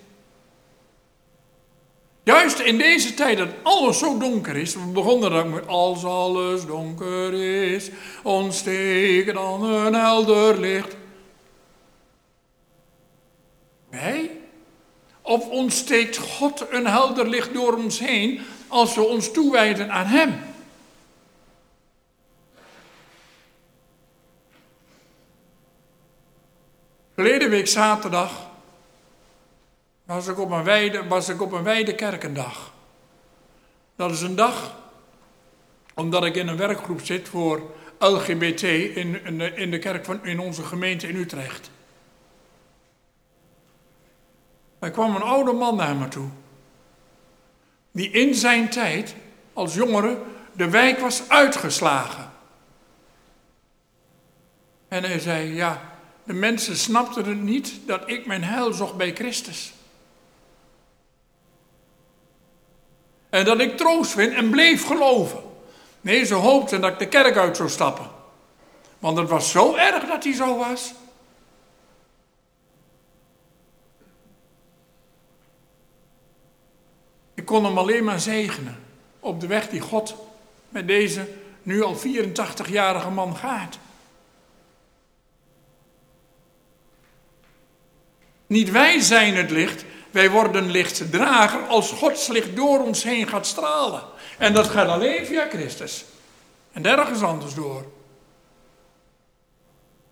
[2.24, 6.66] Juist in deze tijd dat alles zo donker is, we begonnen dan met als alles
[6.66, 7.34] donker
[7.72, 7.90] is,
[8.22, 10.96] ontsteekt dan een helder licht.
[13.90, 14.30] Wij?
[15.22, 20.40] Of ontsteekt God een helder licht door ons heen als we ons toewijden aan Hem?
[27.14, 28.51] Verleden week zaterdag
[30.04, 32.72] was ik op een weide, was ik op een weide kerkendag.
[33.96, 34.76] Dat is een dag,
[35.94, 40.24] omdat ik in een werkgroep zit voor LGBT in, in, de, in de kerk van
[40.24, 41.70] in onze gemeente in Utrecht.
[44.78, 46.28] Er kwam een oude man naar me toe.
[47.90, 49.14] Die in zijn tijd
[49.52, 50.18] als jongere
[50.52, 52.30] de wijk was uitgeslagen.
[54.88, 55.92] En hij zei, ja,
[56.24, 59.72] de mensen snapten het niet dat ik mijn heil zocht bij Christus.
[63.32, 65.42] En dat ik troost vind en bleef geloven.
[66.00, 68.10] Nee, ze hoopten dat ik de kerk uit zou stappen.
[68.98, 70.92] Want het was zo erg dat hij zo was.
[77.34, 78.78] Ik kon hem alleen maar zegenen
[79.20, 80.14] op de weg die God
[80.68, 81.28] met deze
[81.62, 83.78] nu al 84-jarige man gaat.
[88.46, 93.46] Niet wij zijn het licht, wij worden lichtdrager als Gods licht door ons heen gaat
[93.46, 94.02] stralen.
[94.38, 96.04] En dat gaat alleen via Christus.
[96.72, 97.84] En nergens anders door.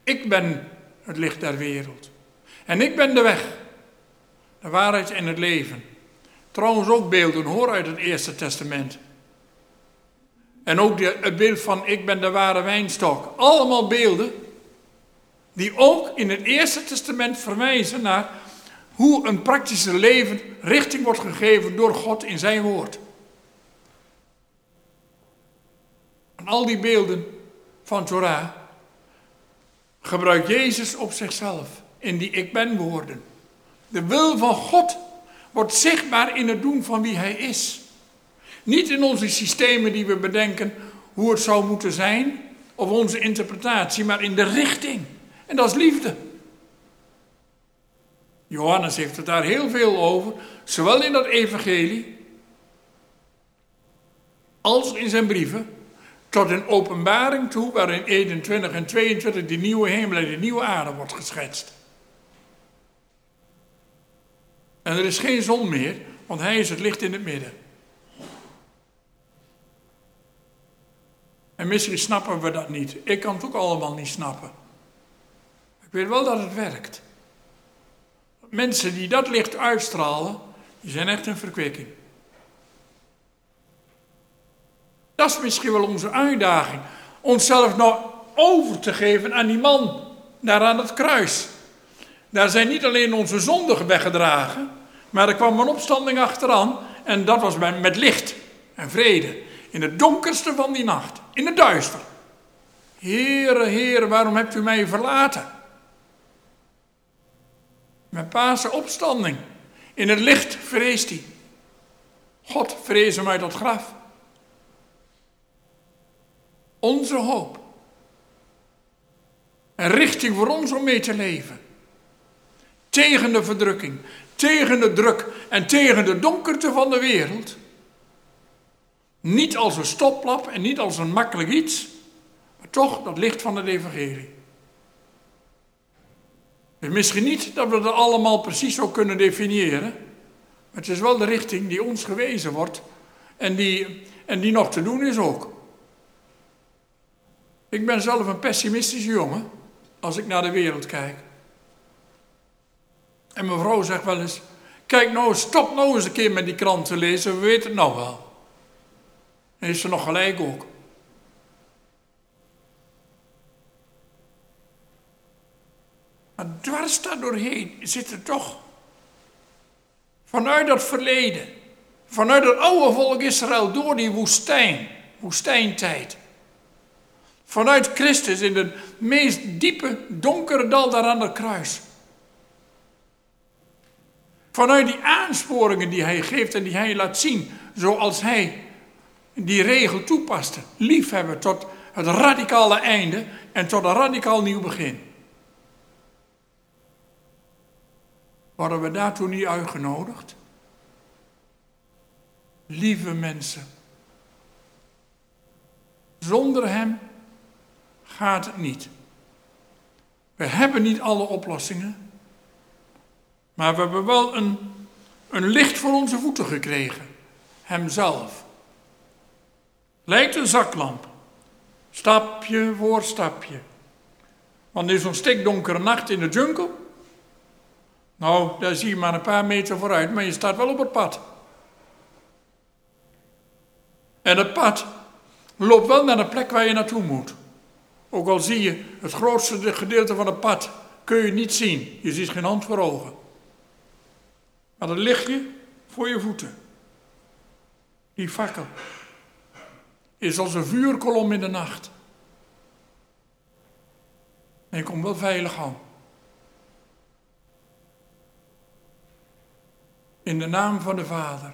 [0.04, 0.68] Ik ben
[1.02, 2.10] het licht der wereld.
[2.64, 3.44] En ik ben de weg,
[4.60, 5.84] de waarheid en het leven.
[6.50, 8.98] Trouwens ook beelden hoor uit het Eerste Testament.
[10.64, 13.32] En ook de, het beeld van ik ben de ware wijnstok.
[13.36, 14.32] Allemaal beelden
[15.52, 18.30] die ook in het Eerste Testament verwijzen naar
[19.00, 22.98] hoe een praktische leven richting wordt gegeven door God in zijn woord.
[26.36, 27.24] En al die beelden
[27.82, 28.48] van Torah
[30.00, 33.22] gebruikt Jezus op zichzelf in die ik ben woorden.
[33.88, 34.96] De wil van God
[35.50, 37.80] wordt zichtbaar in het doen van wie hij is.
[38.62, 40.74] Niet in onze systemen die we bedenken
[41.14, 42.40] hoe het zou moeten zijn,
[42.74, 45.00] of onze interpretatie, maar in de richting.
[45.46, 46.16] En dat is liefde.
[48.50, 50.32] Johannes heeft het daar heel veel over,
[50.64, 52.18] zowel in dat evangelie
[54.60, 55.76] als in zijn brieven,
[56.28, 60.94] tot een openbaring toe, waarin 21 en 22 die nieuwe hemel en de nieuwe aarde
[60.94, 61.72] wordt geschetst.
[64.82, 65.96] En er is geen zon meer,
[66.26, 67.52] want hij is het licht in het midden.
[71.54, 72.96] En misschien snappen we dat niet.
[73.04, 74.50] Ik kan het ook allemaal niet snappen.
[75.80, 77.02] Ik weet wel dat het werkt.
[78.50, 80.38] Mensen die dat licht uitstralen,
[80.80, 81.86] die zijn echt een verkwikking.
[85.14, 86.80] Dat is misschien wel onze uitdaging.
[87.20, 87.94] Onszelf nou
[88.34, 90.00] over te geven aan die man
[90.40, 91.48] daar aan het kruis.
[92.30, 94.70] Daar zijn niet alleen onze zonden weggedragen,
[95.10, 98.34] maar er kwam een opstanding achteraan en dat was met licht
[98.74, 99.38] en vrede.
[99.70, 102.00] In het donkerste van die nacht, in het duister.
[102.98, 105.59] Heere, Heere, waarom hebt u mij verlaten?
[108.10, 109.36] Met Pasen opstanding.
[109.94, 111.22] In het licht vreest hij.
[112.42, 113.94] God vrees hem uit dat graf.
[116.78, 117.58] Onze hoop.
[119.74, 121.60] Een richting voor ons om mee te leven.
[122.88, 123.98] Tegen de verdrukking,
[124.34, 127.56] tegen de druk en tegen de donkerte van de wereld.
[129.20, 131.88] Niet als een stoplap en niet als een makkelijk iets,
[132.58, 134.39] maar toch dat licht van het evangelie.
[136.80, 141.18] Is misschien niet dat we dat allemaal precies zo kunnen definiëren, maar het is wel
[141.18, 142.82] de richting die ons gewezen wordt
[143.36, 145.52] en die, en die nog te doen is ook.
[147.68, 149.50] Ik ben zelf een pessimistische jongen
[150.00, 151.16] als ik naar de wereld kijk.
[153.32, 154.40] En mijn vrouw zegt wel eens:
[154.86, 157.78] Kijk nou, stop nou eens een keer met die krant te lezen, we weten het
[157.78, 158.32] nou wel.
[159.58, 160.66] En is ze nog gelijk ook.
[166.40, 168.56] Maar dwars daar doorheen zit er toch
[170.24, 171.48] vanuit dat verleden,
[172.06, 174.88] vanuit het oude volk Israël door die woestijn,
[175.18, 176.16] woestijntijd.
[177.44, 181.80] Vanuit Christus in het meest diepe, donkere dal daar aan het kruis.
[184.52, 188.64] Vanuit die aansporingen die hij geeft en die hij laat zien, zoals hij
[189.34, 190.60] die regel toepaste.
[190.76, 195.09] Liefhebben tot het radicale einde en tot een radicaal nieuw begin.
[198.60, 200.36] Worden we daartoe niet uitgenodigd?
[202.66, 203.66] Lieve mensen,
[206.18, 206.98] zonder Hem
[208.04, 208.88] gaat het niet.
[210.36, 212.10] We hebben niet alle oplossingen,
[213.54, 214.58] maar we hebben wel een,
[215.28, 217.06] een licht voor onze voeten gekregen.
[217.62, 218.44] Hemzelf.
[220.04, 221.08] Lijkt een zaklamp.
[221.90, 223.60] Stapje voor stapje.
[224.70, 226.79] Want is zo'n stikdonkere nacht in de jungle.
[228.20, 230.92] Nou, daar zie je maar een paar meter vooruit, maar je staat wel op het
[230.92, 231.20] pad.
[234.22, 234.86] En het pad
[235.56, 237.34] loopt wel naar de plek waar je naartoe moet.
[238.10, 240.70] Ook al zie je het grootste gedeelte van het pad,
[241.04, 241.98] kun je niet zien.
[242.02, 243.12] Je ziet geen hand voor ogen.
[244.76, 245.50] Maar dan lig je
[245.86, 246.54] voor je voeten.
[248.14, 248.66] Die fakkel
[250.18, 251.90] is als een vuurkolom in de nacht.
[254.68, 255.76] En je komt wel veilig aan.
[260.30, 261.52] In de naam van de Vader,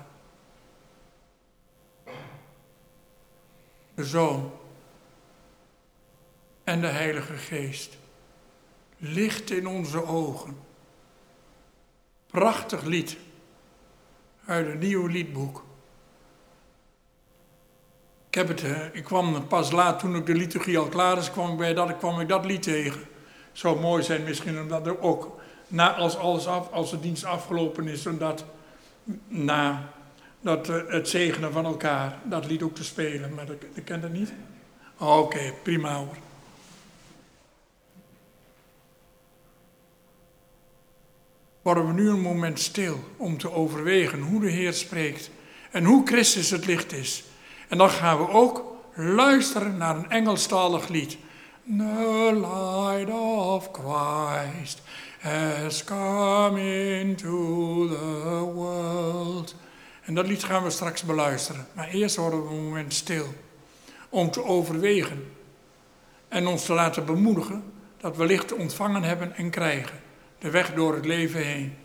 [3.94, 4.52] de Zoon
[6.64, 7.96] en de Heilige Geest.
[8.96, 10.58] Licht in onze ogen.
[12.26, 13.16] Prachtig lied
[14.46, 15.64] uit een nieuw liedboek.
[18.28, 21.30] Ik, heb het, eh, ik kwam pas laat, toen ik de liturgie al klaar is,
[21.30, 23.02] kwam ik bij dat, kwam ik dat lied tegen.
[23.52, 27.88] Zou mooi zijn misschien omdat er ook, na, als, alles af, als de dienst afgelopen
[27.88, 28.44] is, en dat
[29.28, 29.92] na
[30.40, 33.34] dat, uh, het zegenen van elkaar, dat lied ook te spelen.
[33.34, 34.32] Maar dat, dat ken dat niet?
[34.98, 36.16] Oké, prima hoor.
[41.66, 45.30] worden we nu een moment stil om te overwegen hoe de Heer spreekt
[45.70, 47.24] en hoe Christus het licht is.
[47.68, 51.16] En dan gaan we ook luisteren naar een Engelstalig lied.
[51.78, 54.82] The light of Christ
[55.26, 56.60] has come
[57.00, 59.54] into the world.
[60.02, 61.66] En dat lied gaan we straks beluisteren.
[61.72, 63.26] Maar eerst worden we een moment stil
[64.08, 65.32] om te overwegen
[66.28, 67.64] en ons te laten bemoedigen
[67.96, 70.00] dat we licht ontvangen hebben en krijgen
[70.38, 71.76] de weg door het leven heen.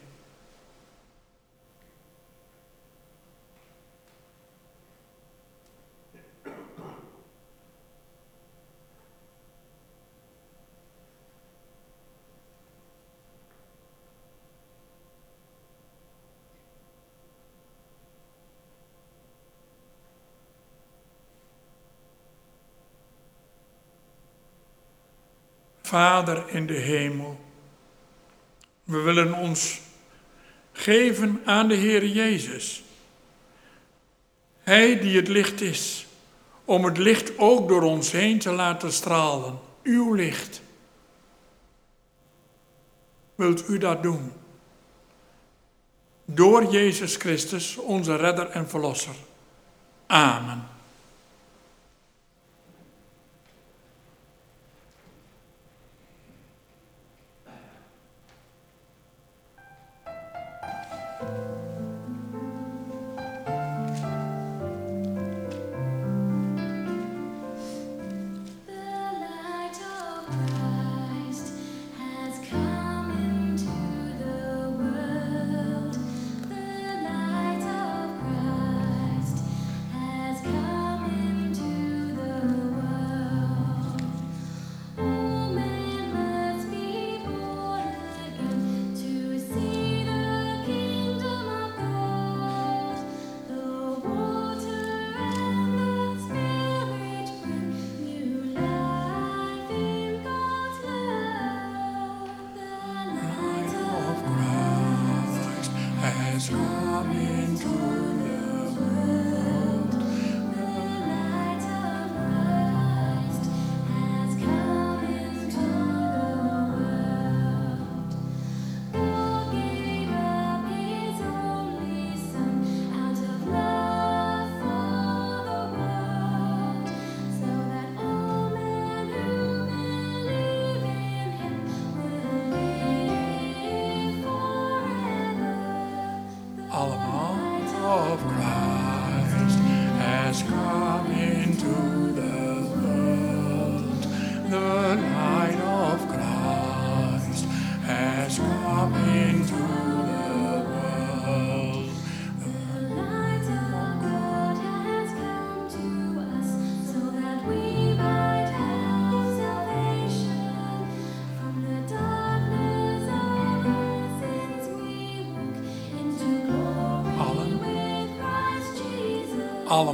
[25.91, 27.39] Vader in de hemel
[28.83, 29.79] we willen ons
[30.71, 32.83] geven aan de Heer Jezus.
[34.59, 36.07] Hij die het licht is,
[36.65, 39.59] om het licht ook door ons heen te laten stralen.
[39.83, 40.61] Uw licht.
[43.35, 44.31] Wilt u dat doen?
[46.25, 49.15] Door Jezus Christus, onze redder en verlosser.
[50.07, 50.67] Amen.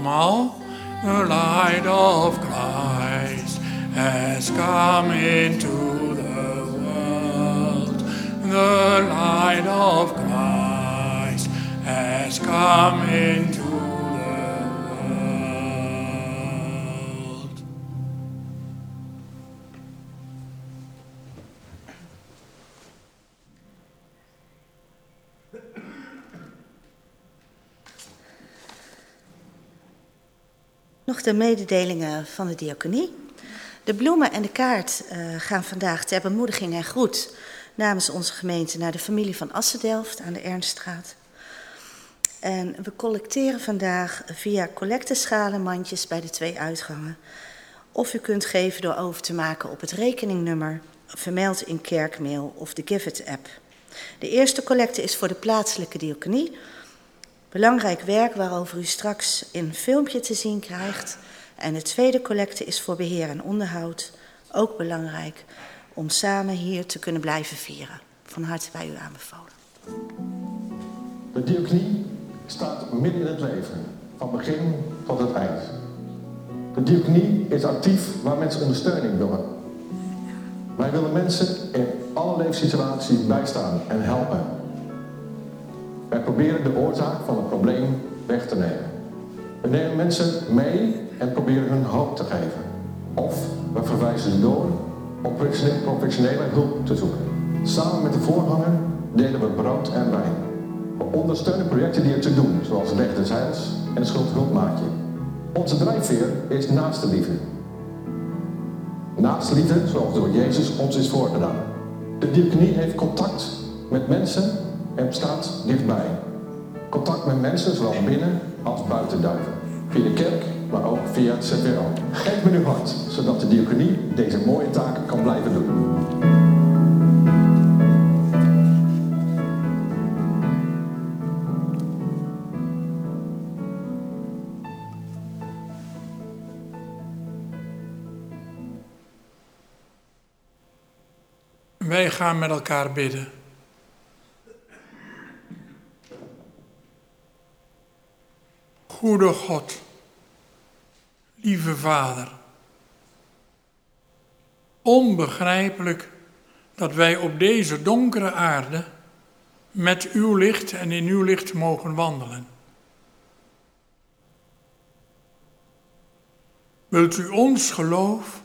[0.08, 3.58] The light of Christ
[3.94, 8.00] has come into the world.
[8.44, 11.48] The light of Christ
[11.84, 13.67] has come into
[31.28, 33.16] de mededelingen van de diaconie.
[33.84, 37.36] De bloemen en de kaart uh, gaan vandaag ter bemoediging en groet
[37.76, 41.16] namens onze gemeente naar de familie van Assendelft aan de Ernststraat.
[42.40, 47.18] En we collecteren vandaag via collecteschalenmandjes bij de twee uitgangen.
[47.92, 52.74] Of u kunt geven door over te maken op het rekeningnummer, vermeld in kerkmail of
[52.74, 53.48] de Give It app.
[54.20, 56.58] De eerste collecte is voor de plaatselijke diaconie.
[57.58, 61.18] Belangrijk werk waarover u straks in een filmpje te zien krijgt.
[61.56, 64.12] En de tweede collecte is voor beheer en onderhoud.
[64.52, 65.46] Ook belangrijk
[65.94, 68.00] om samen hier te kunnen blijven vieren.
[68.24, 69.52] Van harte bij u aanbevolen.
[71.34, 72.06] De diaconie
[72.46, 73.86] staat midden in het leven,
[74.18, 75.62] van begin tot het eind.
[76.76, 79.46] De diaconie is actief waar mensen ondersteuning willen.
[80.76, 84.57] Wij willen mensen in alle leefsituaties bijstaan en helpen.
[86.10, 88.92] Wij proberen de oorzaak van het probleem weg te nemen.
[89.62, 92.62] We nemen mensen mee en proberen hun hoop te geven.
[93.14, 94.66] Of we verwijzen ze door
[95.22, 95.36] om
[95.84, 97.20] professionele hulp te zoeken.
[97.64, 98.72] Samen met de voorganger
[99.14, 100.34] delen we brood en wijn.
[100.98, 104.86] We ondersteunen projecten die er te doen, zoals Weg des Heils en Schuldhulpmaatje.
[105.54, 107.34] Onze drijfveer is naaste liefde.
[109.18, 111.56] Naast liefde zoals door Jezus ons is voorgedaan.
[112.20, 113.50] De diaconie heeft contact
[113.90, 114.52] met mensen
[114.98, 116.06] en staat dichtbij.
[116.90, 119.54] Contact met mensen, zowel binnen als buiten duiven.
[119.90, 122.02] Via de kerk, maar ook via het CPO.
[122.12, 125.66] Geef me uw hart, zodat de diaconie deze mooie taken kan blijven doen.
[141.78, 143.37] Wij gaan met elkaar bidden.
[149.08, 149.82] Goede God,
[151.36, 152.32] lieve Vader,
[154.82, 156.10] onbegrijpelijk
[156.76, 158.86] dat wij op deze donkere aarde
[159.72, 162.48] met uw licht en in uw licht mogen wandelen.
[166.88, 168.42] Wilt u ons geloof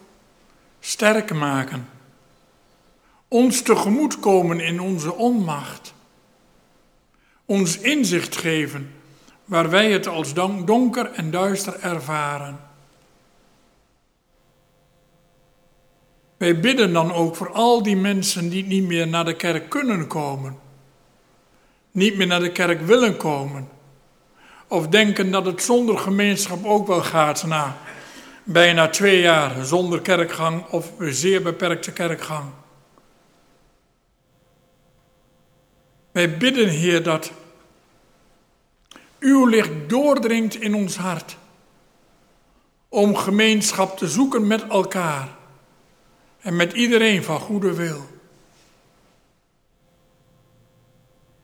[0.81, 1.89] sterk maken?
[3.29, 5.95] ons tegemoetkomen in onze onmacht,
[7.45, 9.02] ons inzicht geven
[9.45, 12.61] waar wij het als donker en duister ervaren.
[16.37, 20.07] Wij bidden dan ook voor al die mensen die niet meer naar de kerk kunnen
[20.07, 20.59] komen,
[21.91, 23.69] niet meer naar de kerk willen komen,
[24.69, 27.77] of denken dat het zonder gemeenschap ook wel gaat na
[28.45, 32.51] bijna twee jaar zonder kerkgang of zeer beperkte kerkgang.
[36.13, 37.33] Wij bidden, Heer, dat
[39.23, 41.37] uw licht doordringt in ons hart.
[42.89, 45.29] Om gemeenschap te zoeken met elkaar
[46.41, 48.07] en met iedereen van goede wil.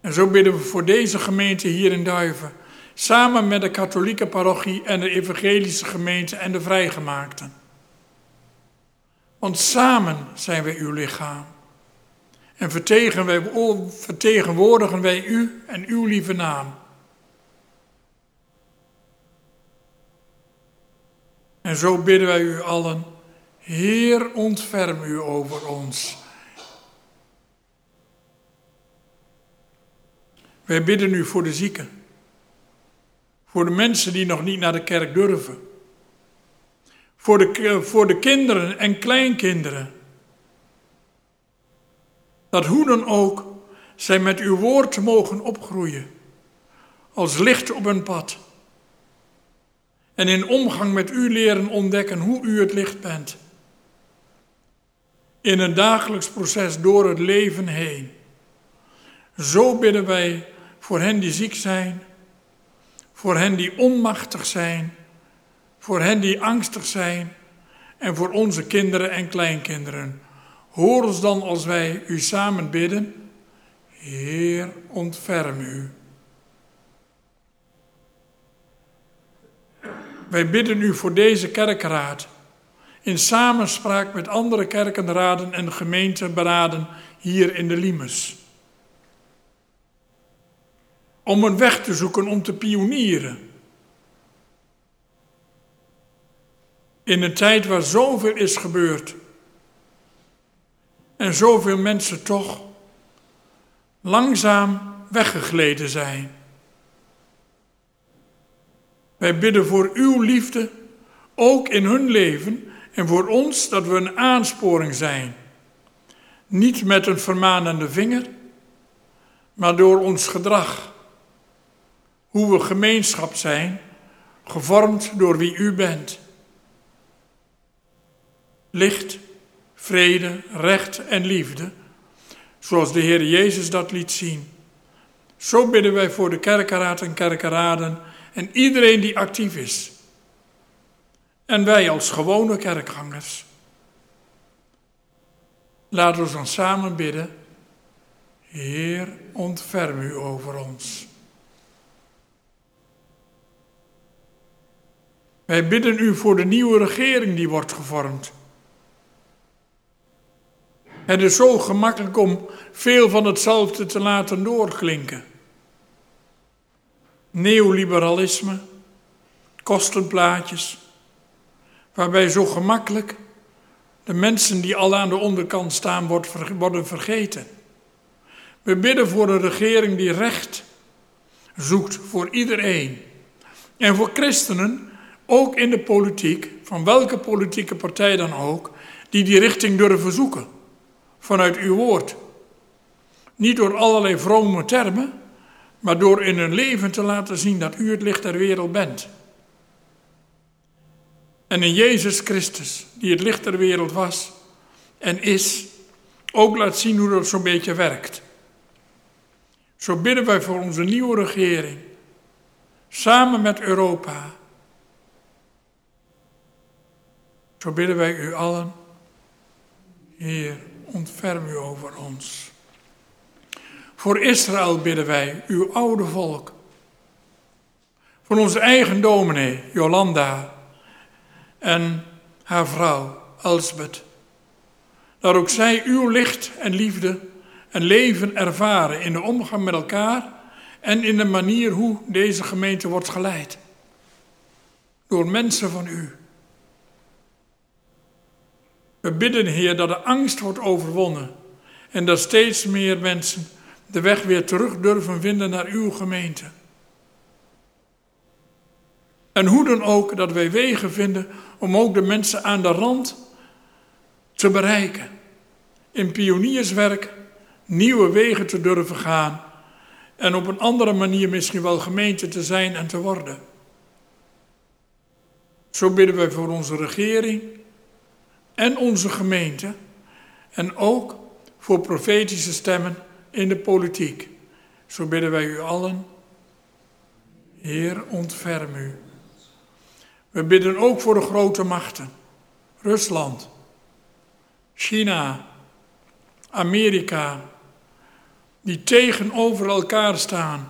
[0.01, 2.53] En zo bidden we voor deze gemeente hier in Duiven,
[2.95, 7.53] samen met de katholieke parochie en de evangelische gemeente en de vrijgemaakten.
[9.39, 11.47] Want samen zijn wij uw lichaam.
[12.57, 12.71] En
[13.91, 16.75] vertegenwoordigen wij u en uw lieve naam.
[21.69, 23.05] En zo bidden wij u allen,
[23.59, 26.17] Heer, ontferm u over ons.
[30.65, 32.03] Wij bidden u voor de zieken,
[33.47, 35.69] voor de mensen die nog niet naar de kerk durven,
[37.17, 39.93] voor de, voor de kinderen en kleinkinderen
[42.51, 43.45] dat hoe dan ook
[43.95, 46.11] zij met uw woord mogen opgroeien,
[47.15, 48.48] als licht op een pad.
[50.19, 53.37] En in omgang met u leren ontdekken hoe u het licht bent.
[55.41, 58.11] In een dagelijks proces door het leven heen.
[59.37, 60.47] Zo bidden wij
[60.79, 62.03] voor hen die ziek zijn,
[63.13, 64.95] voor hen die onmachtig zijn,
[65.79, 67.33] voor hen die angstig zijn
[67.99, 70.21] en voor onze kinderen en kleinkinderen
[70.79, 73.31] Hoor ons dan als wij u samen bidden.
[73.89, 75.91] Heer, ontferm u.
[80.29, 82.29] Wij bidden u voor deze kerkenraad,
[83.01, 86.87] in samenspraak met andere kerkenraden en gemeenteberaden
[87.19, 88.37] hier in de Limes.
[91.23, 93.51] Om een weg te zoeken om te pionieren.
[97.05, 99.15] In een tijd waar zoveel is gebeurd
[101.17, 102.61] en zoveel mensen toch
[104.01, 106.38] langzaam weggegleden zijn.
[109.19, 110.71] Wij bidden voor uw liefde,
[111.35, 115.35] ook in hun leven En voor ons dat we een aansporing zijn.
[116.47, 118.27] Niet met een vermanende vinger,
[119.55, 120.95] maar door ons gedrag.
[122.29, 123.81] Hoe we gemeenschap zijn,
[124.45, 126.19] gevormd door wie u bent.
[128.71, 129.19] Licht,
[129.75, 131.71] vrede, recht en liefde,
[132.59, 134.49] zoals de Heer Jezus dat liet zien.
[135.37, 137.99] Zo bidden wij voor de kerkenraad en kerkenraden
[138.39, 139.91] en iedereen die actief is.
[141.47, 143.45] En wij als gewone kerkgangers.
[145.89, 147.37] Laten we dan samen bidden.
[148.41, 151.07] Heer, ontferm u over ons.
[155.45, 158.33] Wij bidden u voor de nieuwe regering die wordt gevormd.
[160.85, 165.25] Het is zo gemakkelijk om veel van hetzelfde te laten doorklinken.
[167.39, 168.59] Neoliberalisme,
[169.63, 170.79] kostenplaatjes,
[171.95, 173.17] waarbij zo gemakkelijk
[174.05, 176.07] de mensen die al aan de onderkant staan
[176.59, 177.47] worden vergeten.
[178.63, 180.65] We bidden voor een regering die recht
[181.57, 182.99] zoekt voor iedereen.
[183.77, 184.91] En voor christenen,
[185.27, 188.71] ook in de politiek, van welke politieke partij dan ook,
[189.11, 190.47] die die richting durven zoeken.
[191.19, 192.17] Vanuit uw woord.
[193.37, 195.13] Niet door allerlei vrome termen,
[195.81, 199.09] maar door in hun leven te laten zien dat u het licht der wereld bent.
[201.47, 204.33] En in Jezus Christus, die het licht der wereld was
[204.99, 205.67] en is,
[206.33, 208.23] ook laat zien hoe dat zo'n beetje werkt.
[209.77, 211.79] Zo bidden wij voor onze nieuwe regering,
[212.89, 214.31] samen met Europa.
[217.59, 218.73] Zo bidden wij u allen,
[220.17, 222.51] Heer, ontferm u over ons.
[223.99, 226.53] Voor Israël bidden wij, uw oude volk.
[228.23, 230.55] Voor onze eigen dominee, Jolanda,
[231.59, 232.05] en
[232.43, 234.03] haar vrouw, Elsbeth.
[235.19, 237.19] Dat ook zij uw licht en liefde
[237.69, 240.33] en leven ervaren in de omgang met elkaar
[240.81, 243.59] en in de manier hoe deze gemeente wordt geleid.
[245.09, 246.17] Door mensen van u.
[249.01, 251.35] We bidden, Heer, dat de angst wordt overwonnen
[251.91, 253.49] en dat steeds meer mensen
[253.91, 256.45] de weg weer terug durven vinden naar uw gemeente.
[259.33, 261.27] En hoe dan ook dat wij wegen vinden
[261.59, 263.17] om ook de mensen aan de rand
[264.35, 265.09] te bereiken.
[265.91, 267.13] In pionierswerk
[267.65, 269.43] nieuwe wegen te durven gaan
[270.17, 273.39] en op een andere manier misschien wel gemeente te zijn en te worden.
[275.71, 277.43] Zo bidden wij voor onze regering
[278.55, 279.75] en onze gemeente
[280.51, 281.17] en ook
[281.59, 282.97] voor profetische stemmen
[283.39, 284.29] in de politiek.
[284.87, 286.07] Zo bidden wij u allen,
[287.61, 288.99] Heer, ontferm u.
[290.31, 292.11] We bidden ook voor de grote machten.
[292.81, 293.49] Rusland,
[294.75, 295.47] China,
[296.51, 297.41] Amerika,
[298.61, 300.69] die tegenover elkaar staan.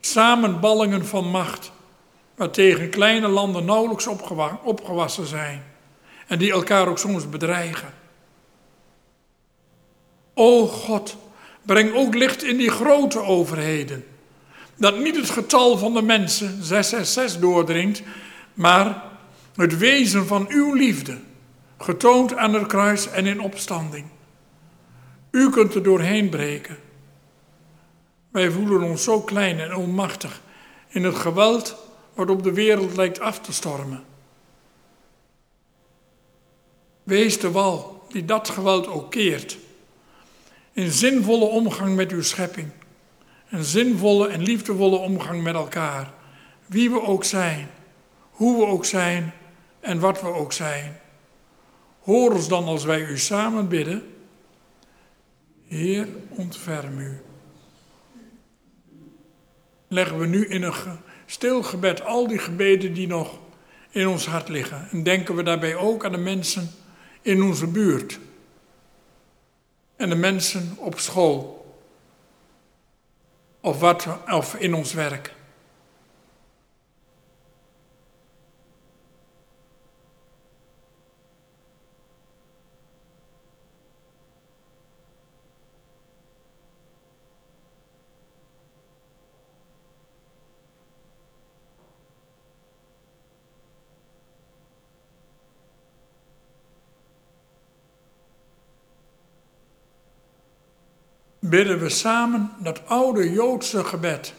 [0.00, 1.72] Samenballingen van macht,
[2.34, 4.06] waartegen kleine landen nauwelijks
[4.62, 5.64] opgewassen zijn
[6.26, 8.01] en die elkaar ook soms bedreigen.
[10.34, 11.16] O God,
[11.62, 14.04] breng ook licht in die grote overheden
[14.82, 18.02] dat niet het getal van de mensen 666 doordringt,
[18.54, 19.02] maar
[19.54, 21.18] het wezen van uw liefde,
[21.78, 24.06] getoond aan het kruis en in opstanding.
[25.30, 26.76] U kunt er doorheen breken.
[28.30, 30.40] Wij voelen ons zo klein en onmachtig
[30.88, 31.76] in het geweld
[32.14, 34.04] waarop de wereld lijkt af te stormen.
[37.02, 39.58] Wees de wal die dat geweld ook keert.
[40.72, 42.68] In zinvolle omgang met uw schepping.
[43.50, 46.12] Een zinvolle en liefdevolle omgang met elkaar.
[46.66, 47.68] Wie we ook zijn,
[48.30, 49.32] hoe we ook zijn
[49.80, 51.00] en wat we ook zijn.
[52.00, 54.02] Hoor ons dan als wij u samen bidden.
[55.68, 57.20] Heer, ontferm u.
[59.88, 60.74] Leggen we nu in een
[61.26, 63.38] stil gebed al die gebeden die nog
[63.90, 64.88] in ons hart liggen.
[64.90, 66.70] En denken we daarbij ook aan de mensen
[67.22, 68.18] in onze buurt.
[70.02, 71.66] En de mensen op school
[73.60, 75.34] of, wat, of in ons werk.
[101.52, 104.34] Bidden we samen dat oude Joodse gebed.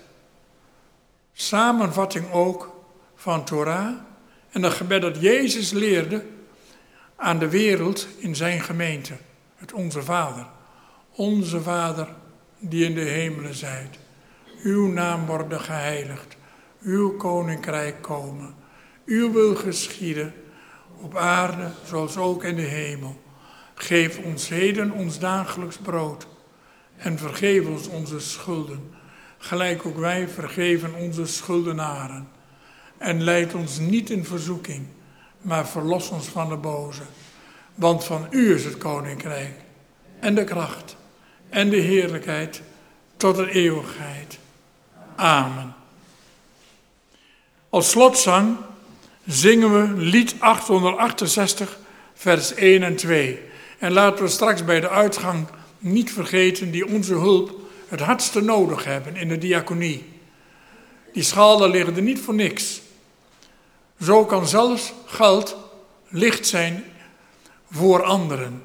[1.34, 2.84] Samenvatting ook
[3.16, 3.94] van Torah
[4.50, 6.26] En dat gebed dat Jezus leerde
[7.16, 9.14] aan de wereld in zijn gemeente.
[9.56, 10.46] Het Onze Vader.
[11.16, 12.08] Onze Vader
[12.60, 13.98] die in de hemelen zijt.
[14.64, 16.38] Uw naam worden geheiligd.
[16.82, 18.56] Uw koninkrijk komen.
[19.06, 20.34] Uw wil geschieden
[21.02, 23.22] op aarde zoals ook in de hemel.
[23.74, 26.32] Geef ons heden ons dagelijks brood
[27.04, 28.94] en vergeef ons onze schulden,
[29.38, 32.28] gelijk ook wij vergeven onze schuldenaren.
[32.98, 34.86] En leid ons niet in verzoeking,
[35.42, 37.02] maar verlos ons van de boze.
[37.76, 39.54] Want van u is het koninkrijk
[40.20, 40.96] en de kracht
[41.50, 42.62] en de heerlijkheid
[43.18, 44.40] tot de eeuwigheid.
[45.16, 45.76] Amen.
[47.70, 48.58] Als slotzang
[49.26, 51.78] zingen we lied 868,
[52.14, 53.40] vers 1 en 2.
[53.80, 55.48] En laten we straks bij de uitgang
[55.84, 60.06] niet vergeten die onze hulp het hardste nodig hebben in de diaconie.
[61.14, 62.82] Die schalen liggen er niet voor niks.
[64.02, 65.58] Zo kan zelfs geld
[66.08, 66.84] licht zijn
[67.72, 68.62] voor anderen.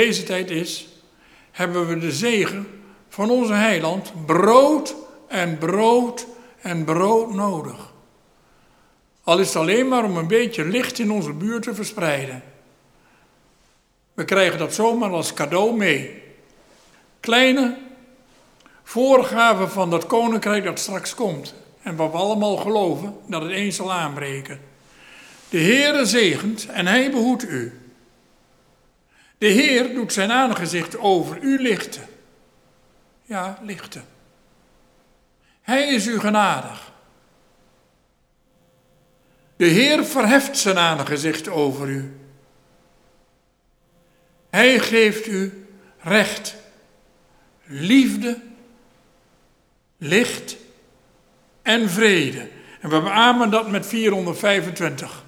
[0.00, 0.88] Deze tijd is,
[1.50, 2.66] hebben we de zegen
[3.08, 4.94] van onze heiland brood
[5.28, 6.26] en brood
[6.60, 7.92] en brood nodig.
[9.24, 12.42] Al is het alleen maar om een beetje licht in onze buurt te verspreiden.
[14.14, 16.22] We krijgen dat zomaar als cadeau mee.
[17.20, 17.78] Kleine
[18.82, 21.54] voorgaven van dat koninkrijk dat straks komt.
[21.82, 24.60] En wat we allemaal geloven dat het eens zal aanbreken.
[25.48, 27.79] De Heere zegent en hij behoedt u.
[29.40, 32.02] De Heer doet zijn aangezicht over u lichten.
[33.22, 34.04] Ja, lichten.
[35.62, 36.92] Hij is u genadig.
[39.56, 42.16] De Heer verheft zijn aangezicht over u.
[44.50, 45.66] Hij geeft u
[45.98, 46.56] recht,
[47.64, 48.40] liefde,
[49.96, 50.56] licht
[51.62, 52.48] en vrede.
[52.80, 55.24] En we beamen dat met 425.